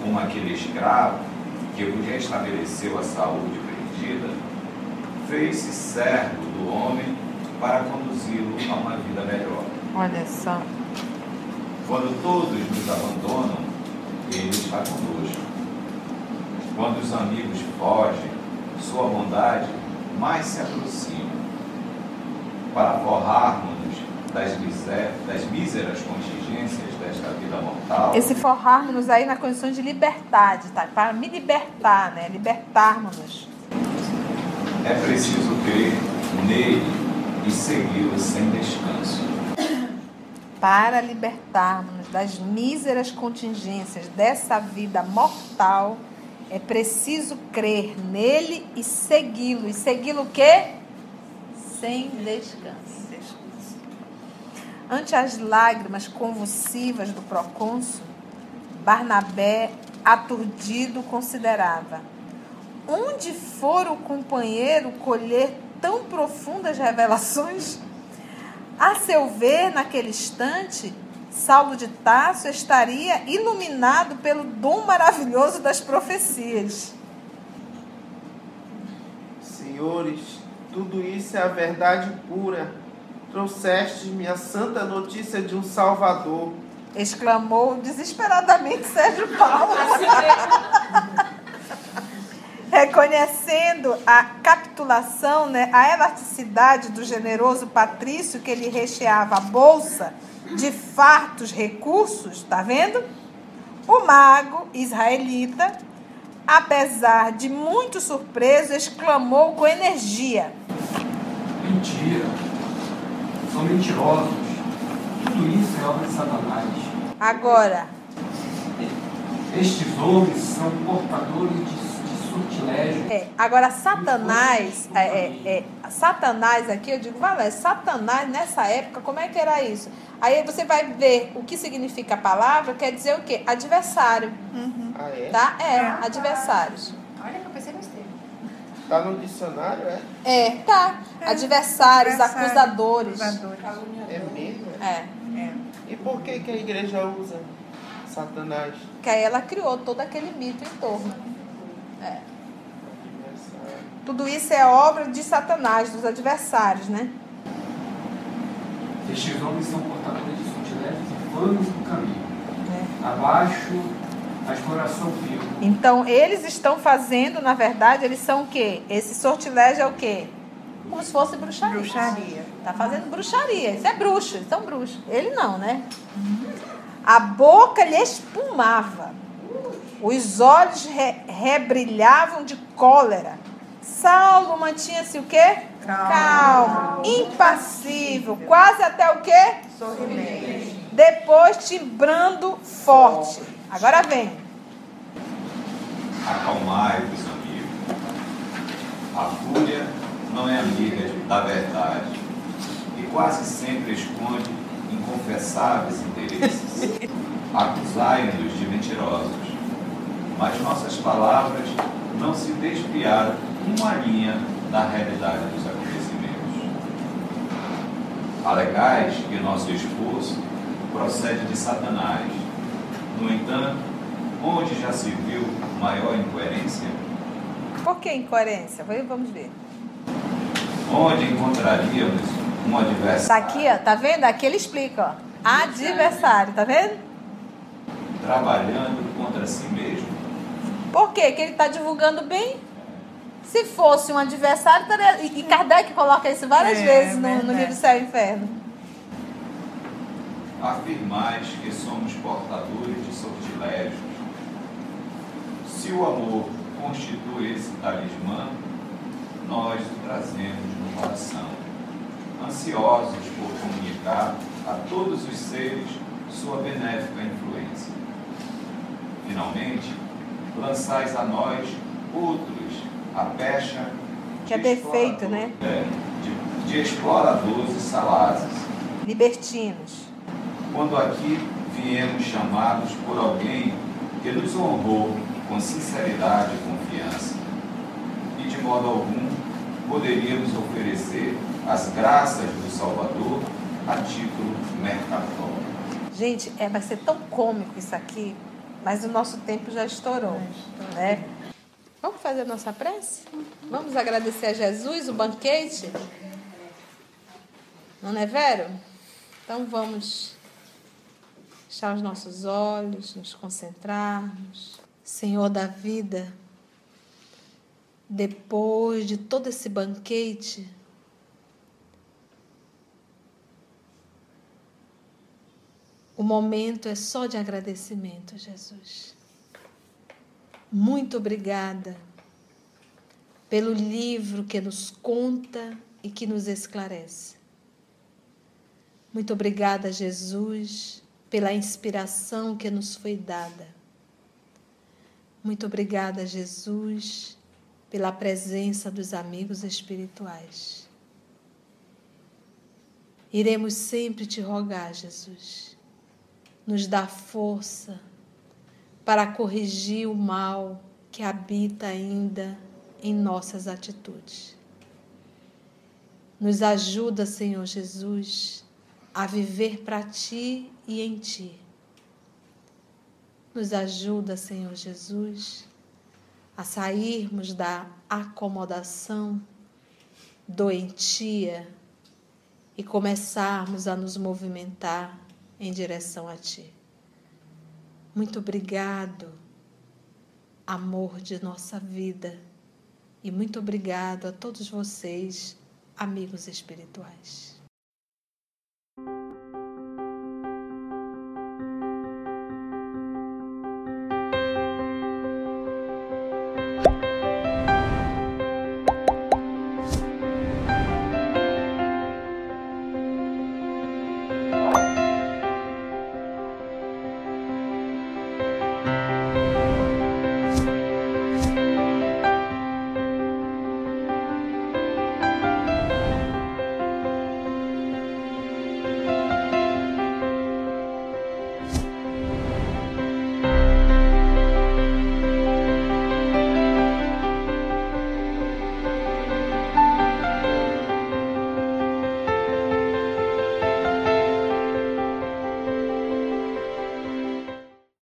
como 0.00 0.18
aquele 0.20 0.54
escravo 0.54 1.18
que 1.74 1.84
vos 1.84 2.06
restabeleceu 2.06 2.96
a 2.98 3.02
saúde 3.02 3.58
perdida, 3.58 4.28
fez-se 5.28 5.72
servo 5.72 6.42
do 6.42 6.72
homem 6.72 7.16
para 7.60 7.80
conduzi-lo 7.84 8.56
a 8.70 8.74
uma 8.74 8.96
vida 8.96 9.22
melhor. 9.22 9.64
Olha 9.94 10.26
só. 10.26 10.60
Quando 11.86 12.22
todos 12.22 12.50
nos 12.50 12.90
abandonam, 12.90 13.58
Ele 14.32 14.50
está 14.50 14.78
conosco. 14.78 15.40
Quando 16.76 17.02
os 17.02 17.12
amigos 17.12 17.60
fogem, 17.78 18.30
Sua 18.80 19.08
bondade 19.08 19.68
mais 20.18 20.44
se 20.44 20.60
aproxima. 20.60 21.30
Para 22.74 22.98
forrarmos-nos 22.98 23.96
das, 24.34 24.52
das 25.26 25.50
míseras 25.50 25.98
contingências 26.02 26.94
desta 27.00 27.28
vida 27.40 27.56
mortal, 27.56 28.14
Esse 28.14 28.34
forrarmos 28.34 29.08
aí 29.08 29.24
na 29.24 29.36
condição 29.36 29.70
de 29.70 29.80
liberdade, 29.80 30.68
tá? 30.72 30.86
Para 30.94 31.12
me 31.14 31.28
libertar, 31.28 32.12
né? 32.12 32.28
Libertarmos-nos. 32.28 33.55
É 34.86 34.94
preciso 35.04 35.50
crer 35.64 35.92
nele 36.46 36.80
e 37.44 37.50
segui-lo 37.50 38.16
sem 38.20 38.48
descanso. 38.50 39.20
Para 40.60 41.00
libertarmos 41.00 42.06
das 42.08 42.38
míseras 42.38 43.10
contingências 43.10 44.06
dessa 44.08 44.60
vida 44.60 45.02
mortal, 45.02 45.96
é 46.48 46.60
preciso 46.60 47.36
crer 47.52 47.96
nele 47.98 48.64
e 48.76 48.84
segui-lo. 48.84 49.68
E 49.68 49.72
segui-lo 49.72 50.22
o 50.22 50.26
quê? 50.26 50.74
Sem 51.80 52.08
descanso. 52.10 53.06
Ante 54.88 55.16
as 55.16 55.36
lágrimas 55.38 56.06
convulsivas 56.06 57.10
do 57.10 57.20
procônsul, 57.22 58.02
Barnabé, 58.84 59.72
aturdido, 60.04 61.02
considerava: 61.02 62.00
onde 62.88 63.32
for 63.32 63.86
o 63.88 63.96
companheiro 63.96 64.92
colher 64.92 65.54
tão 65.80 66.04
profundas 66.04 66.78
revelações? 66.78 67.78
A 68.78 68.94
seu 68.96 69.28
ver, 69.30 69.72
naquele 69.72 70.10
instante, 70.10 70.92
Saulo 71.30 71.76
de 71.76 71.88
Tarso 71.88 72.48
estaria 72.48 73.22
iluminado 73.26 74.16
pelo 74.16 74.44
dom 74.44 74.84
maravilhoso 74.84 75.60
das 75.60 75.80
profecias. 75.80 76.94
Senhores, 79.42 80.20
tudo 80.72 81.00
isso 81.02 81.36
é 81.36 81.42
a 81.42 81.48
verdade 81.48 82.10
pura. 82.28 82.74
Trouxestes-me 83.32 84.26
a 84.26 84.36
santa 84.36 84.84
notícia 84.84 85.42
de 85.42 85.54
um 85.54 85.62
Salvador. 85.62 86.52
Exclamou 86.94 87.76
desesperadamente 87.76 88.86
Sérgio 88.86 89.28
Paulo. 89.36 89.74
Reconhecendo 92.76 93.96
a 94.06 94.22
capitulação, 94.42 95.48
né, 95.48 95.70
a 95.72 95.94
elasticidade 95.94 96.90
do 96.90 97.02
generoso 97.02 97.68
patrício 97.68 98.40
que 98.40 98.54
lhe 98.54 98.68
recheava 98.68 99.36
a 99.36 99.40
bolsa 99.40 100.12
de 100.54 100.70
fartos 100.70 101.50
recursos, 101.50 102.42
tá 102.42 102.60
vendo? 102.60 103.02
O 103.88 104.00
mago 104.00 104.68
israelita, 104.74 105.72
apesar 106.46 107.32
de 107.32 107.48
muito 107.48 107.98
surpreso, 107.98 108.74
exclamou 108.74 109.52
com 109.52 109.66
energia: 109.66 110.52
Mentira. 111.64 112.26
São 113.54 113.62
mentirosos. 113.62 114.34
Tudo 115.24 115.48
isso 115.48 115.80
é 115.82 115.88
obra 115.88 116.06
de 116.06 116.12
Satanás. 116.12 116.68
Agora, 117.18 117.86
Estes 119.58 119.98
homens 119.98 120.36
são 120.36 120.70
portadores 120.84 121.70
de 121.70 121.85
sortilégio. 122.42 123.12
É, 123.12 123.26
agora 123.38 123.70
Satanás, 123.70 124.88
é, 124.94 125.00
é, 125.00 125.48
é, 125.84 125.90
Satanás 125.90 126.68
aqui, 126.70 126.90
eu 126.90 126.98
digo, 127.00 127.18
Valéria, 127.18 127.50
Satanás 127.50 128.28
nessa 128.28 128.64
época, 128.66 129.00
como 129.00 129.18
é 129.20 129.28
que 129.28 129.38
era 129.38 129.62
isso? 129.62 129.90
Aí 130.20 130.42
você 130.44 130.64
vai 130.64 130.84
ver 130.92 131.32
o 131.34 131.42
que 131.42 131.56
significa 131.56 132.14
a 132.14 132.18
palavra, 132.18 132.74
quer 132.74 132.92
dizer 132.92 133.14
o 133.18 133.22
quê? 133.22 133.42
Adversário, 133.46 134.32
Ah, 134.98 135.08
é? 135.10 135.28
tá? 135.30 135.56
É, 135.60 135.78
adversários. 136.06 136.94
Olha 137.22 137.32
que 137.38 137.46
eu 137.46 137.50
pensei 137.50 137.72
besteira. 137.72 138.06
Tá 138.88 139.00
no 139.00 139.18
dicionário, 139.18 139.82
é? 139.88 140.00
É, 140.24 140.50
tá. 140.64 141.00
Adversários, 141.20 142.14
Adversário, 142.20 142.46
acusadores. 142.46 143.20
acusadores. 143.20 143.58
É 144.08 144.18
mesmo? 144.32 144.66
é? 144.80 144.84
É, 144.84 145.04
É. 145.40 145.52
E 145.88 145.96
por 145.96 146.20
que, 146.22 146.38
que 146.40 146.50
a 146.50 146.56
igreja 146.56 147.04
usa 147.04 147.36
Satanás? 148.08 148.74
que 149.02 149.10
aí 149.10 149.22
ela 149.22 149.40
criou 149.40 149.76
todo 149.78 150.00
aquele 150.00 150.30
mito 150.32 150.64
em 150.64 150.76
torno. 150.78 151.14
É. 152.02 152.18
Tudo 154.04 154.28
isso 154.28 154.52
é 154.52 154.64
obra 154.64 155.06
de 155.06 155.22
Satanás, 155.22 155.90
dos 155.90 156.04
adversários, 156.04 156.88
né? 156.88 157.10
Estes 159.12 159.42
homens 159.42 159.66
são 159.66 159.80
portadores 159.80 160.38
de 160.38 160.44
sortilégios 160.44 161.08
e 161.10 161.30
planos 161.30 161.66
do 161.66 161.88
caminho. 161.88 162.26
É. 162.72 163.06
Abaixo, 163.08 163.82
a 164.48 164.52
exploração 164.52 165.10
vil. 165.10 165.40
Então, 165.60 166.06
eles 166.06 166.44
estão 166.44 166.78
fazendo, 166.78 167.40
na 167.42 167.54
verdade, 167.54 168.04
eles 168.04 168.20
são 168.20 168.42
o 168.42 168.46
quê? 168.46 168.82
Esse 168.88 169.14
sortilégio 169.14 169.82
é 169.82 169.86
o 169.86 169.92
quê? 169.94 170.28
Como 170.88 171.02
se 171.02 171.10
fosse 171.10 171.36
bruxaria. 171.36 171.80
Bruxaria. 171.80 172.46
Tá 172.62 172.72
fazendo 172.72 173.10
bruxaria. 173.10 173.70
Isso 173.70 173.86
é 173.86 173.94
bruxo, 173.94 174.36
eles 174.36 174.48
são 174.48 174.62
bruxos. 174.62 175.00
Ele 175.08 175.30
não, 175.30 175.58
né? 175.58 175.82
A 177.04 177.18
boca 177.18 177.84
lhe 177.84 177.96
espumava. 177.96 179.10
Os 180.00 180.40
olhos 180.40 180.84
re- 180.86 181.16
rebrilhavam 181.28 182.44
de 182.44 182.56
cólera. 182.76 183.38
Saulo 183.82 184.58
mantinha-se 184.58 185.18
o 185.18 185.22
quê? 185.22 185.58
Calmo. 185.86 186.10
Calmo, 186.10 187.02
impassível, 187.06 188.36
quase 188.46 188.82
até 188.82 189.10
o 189.12 189.20
quê? 189.20 189.54
Sorridente. 189.78 190.76
Depois 190.92 191.56
timbrando 191.68 192.58
forte. 192.62 193.40
Agora 193.70 194.02
vem. 194.02 194.32
Acalmai-vos, 196.28 197.20
amigos. 197.20 197.70
A 199.16 199.24
fúria 199.30 199.86
não 200.34 200.48
é 200.48 200.58
amiga 200.58 201.08
da 201.28 201.40
verdade 201.42 202.18
e 202.98 203.02
quase 203.12 203.44
sempre 203.44 203.92
esconde 203.92 204.50
inconfessáveis 204.92 206.00
interesses. 206.02 206.90
Acusai-nos 207.54 208.58
de 208.58 208.66
mentirosos, 208.66 209.32
mas 210.38 210.60
nossas 210.60 210.96
palavras 210.96 211.68
não 212.18 212.34
se 212.34 212.52
desviaram 212.52 213.34
uma 213.66 213.94
linha 213.94 214.38
da 214.70 214.86
realidade 214.88 215.44
dos 215.54 215.66
acontecimentos. 215.66 216.36
Alegais 218.44 219.14
que 219.28 219.40
nosso 219.40 219.70
esforço 219.70 220.38
procede 220.92 221.46
de 221.46 221.56
Satanás. 221.56 222.30
No 223.20 223.32
entanto, 223.32 223.78
onde 224.44 224.80
já 224.80 224.92
se 224.92 225.10
viu 225.10 225.42
maior 225.80 226.16
incoerência? 226.16 226.86
Por 227.82 227.96
que 227.96 228.12
incoerência? 228.12 228.84
Vamos 229.08 229.30
ver. 229.30 229.50
Onde 230.92 231.24
encontraríamos 231.24 232.20
um 232.66 232.72
Tá 232.72 232.80
adversário 232.80 233.44
aqui, 233.44 233.66
ó. 233.68 233.78
Tá 233.78 233.94
vendo? 233.94 234.24
Aqui 234.24 234.46
ele 234.46 234.56
explica, 234.56 235.16
ó. 235.22 235.26
Adversário, 235.62 236.52
tá 236.52 236.64
vendo? 236.64 237.06
trabalhando 238.26 239.16
contra 239.16 239.46
si 239.46 239.66
mesmo? 239.68 240.15
Por 240.96 241.12
quê? 241.12 241.32
Que 241.32 241.42
ele 241.42 241.50
está 241.52 241.68
divulgando 241.68 242.24
bem. 242.24 242.56
Se 243.44 243.66
fosse 243.66 244.10
um 244.14 244.16
adversário, 244.16 244.86
e 245.22 245.42
Kardec 245.42 245.92
coloca 245.92 246.30
isso 246.30 246.48
várias 246.48 246.78
É, 246.78 246.84
vezes 246.86 247.18
no, 247.18 247.42
no 247.42 247.52
livro 247.52 247.74
Céu 247.74 247.98
e 247.98 248.04
Inferno. 248.04 248.48
Afirmais 250.62 251.48
que 251.62 251.70
somos 251.70 252.14
portadores 252.14 252.96
de 253.04 253.14
sortilégios. 253.14 254.00
Se 255.68 255.92
o 255.92 256.06
amor 256.06 256.48
constitui 256.80 257.52
esse 257.52 257.72
talismã, 257.82 258.48
nós 259.46 259.82
o 259.82 260.06
trazemos 260.06 260.64
no 260.80 261.02
coração, 261.02 261.50
ansiosos 262.42 263.26
por 263.36 263.50
comunicar 263.60 264.34
a 264.66 264.72
todos 264.88 265.28
os 265.28 265.36
seres 265.36 265.90
sua 266.30 266.56
benéfica 266.62 267.20
influência. 267.20 267.92
Finalmente, 269.28 270.06
lançais 270.60 271.14
a 271.16 271.24
nós 271.24 271.66
outros 272.14 272.56
a 273.14 273.24
pecha 273.24 273.90
Que 274.46 274.54
é 274.54 274.58
defeito, 274.58 275.26
né? 275.26 275.52
É, 275.62 275.84
de, 276.22 276.72
de 276.72 276.80
exploradores 276.80 277.76
e 277.76 277.80
salazes. 277.80 278.50
Libertinos. 279.06 280.06
Quando 280.72 280.96
aqui 280.96 281.38
viemos 281.74 282.22
chamados 282.24 282.90
por 283.06 283.18
alguém 283.18 283.72
que 284.22 284.30
nos 284.32 284.54
honrou 284.56 285.16
com 285.48 285.60
sinceridade 285.60 286.50
e 286.54 286.58
confiança, 286.58 287.36
e 288.38 288.48
de 288.48 288.58
modo 288.58 288.88
algum 288.88 289.28
poderíamos 289.88 290.50
oferecer 290.56 291.38
as 291.66 291.92
graças 291.94 292.44
do 292.44 292.70
Salvador 292.70 293.40
a 293.86 293.96
título 294.02 294.56
mercatório. 294.82 295.66
Gente, 296.14 296.52
é, 296.58 296.68
vai 296.68 296.80
ser 296.80 296.98
tão 296.98 297.16
cômico 297.30 297.78
isso 297.78 297.94
aqui, 297.94 298.34
mas 298.86 299.02
o 299.02 299.08
nosso 299.08 299.38
tempo 299.38 299.68
já 299.68 299.84
estourou. 299.84 300.38
Né? 300.94 301.28
Vamos 302.00 302.20
fazer 302.20 302.42
a 302.42 302.44
nossa 302.44 302.72
prece? 302.72 303.22
Vamos 303.68 303.96
agradecer 303.96 304.46
a 304.46 304.52
Jesus 304.52 305.08
o 305.08 305.12
banquete? 305.12 305.90
Não 308.00 308.16
é, 308.16 308.24
Vero? 308.26 308.70
Então 309.42 309.66
vamos 309.66 310.36
fechar 311.68 311.96
os 311.96 312.00
nossos 312.00 312.44
olhos, 312.44 313.16
nos 313.16 313.34
concentrarmos. 313.34 314.78
Senhor 315.02 315.48
da 315.48 315.66
vida, 315.66 316.32
depois 318.08 319.04
de 319.04 319.16
todo 319.16 319.48
esse 319.48 319.68
banquete, 319.68 320.70
o 326.16 326.22
momento 326.22 326.88
é 326.88 326.94
só 326.94 327.26
de 327.26 327.36
agradecimento, 327.36 328.38
Jesus. 328.38 329.14
Muito 330.72 331.18
obrigada 331.18 331.96
pelo 333.50 333.72
livro 333.72 334.44
que 334.44 334.60
nos 334.60 334.90
conta 334.90 335.76
e 336.02 336.10
que 336.10 336.26
nos 336.26 336.48
esclarece. 336.48 337.36
Muito 339.12 339.32
obrigada, 339.32 339.92
Jesus, 339.92 341.02
pela 341.28 341.52
inspiração 341.52 342.56
que 342.56 342.70
nos 342.70 342.96
foi 342.96 343.16
dada. 343.16 343.68
Muito 345.44 345.66
obrigada, 345.66 346.26
Jesus, 346.26 347.38
pela 347.90 348.10
presença 348.10 348.90
dos 348.90 349.14
amigos 349.14 349.62
espirituais. 349.64 350.88
Iremos 353.32 353.74
sempre 353.74 354.26
te 354.26 354.40
rogar, 354.40 354.92
Jesus, 354.94 355.75
nos 356.66 356.86
dá 356.86 357.06
força 357.06 358.00
para 359.04 359.26
corrigir 359.26 360.08
o 360.08 360.14
mal 360.14 360.82
que 361.12 361.22
habita 361.22 361.86
ainda 361.86 362.58
em 363.00 363.14
nossas 363.14 363.68
atitudes. 363.68 364.56
Nos 366.40 366.60
ajuda, 366.60 367.24
Senhor 367.24 367.64
Jesus, 367.64 368.64
a 369.14 369.26
viver 369.26 369.82
para 369.82 370.02
ti 370.02 370.70
e 370.86 371.00
em 371.00 371.16
ti. 371.18 371.58
Nos 373.54 373.72
ajuda, 373.72 374.36
Senhor 374.36 374.74
Jesus, 374.74 375.66
a 376.56 376.64
sairmos 376.64 377.54
da 377.54 377.86
acomodação 378.10 379.40
doentia 380.46 381.66
e 382.76 382.82
começarmos 382.84 383.88
a 383.88 383.96
nos 383.96 384.16
movimentar 384.16 385.25
em 385.58 385.72
direção 385.72 386.28
a 386.28 386.36
Ti. 386.36 386.72
Muito 388.14 388.38
obrigado, 388.38 389.32
amor 390.66 391.20
de 391.20 391.42
nossa 391.42 391.78
vida, 391.78 392.38
e 393.22 393.30
muito 393.30 393.58
obrigado 393.58 394.26
a 394.26 394.32
todos 394.32 394.68
vocês, 394.68 395.56
amigos 395.96 396.48
espirituais. 396.48 397.55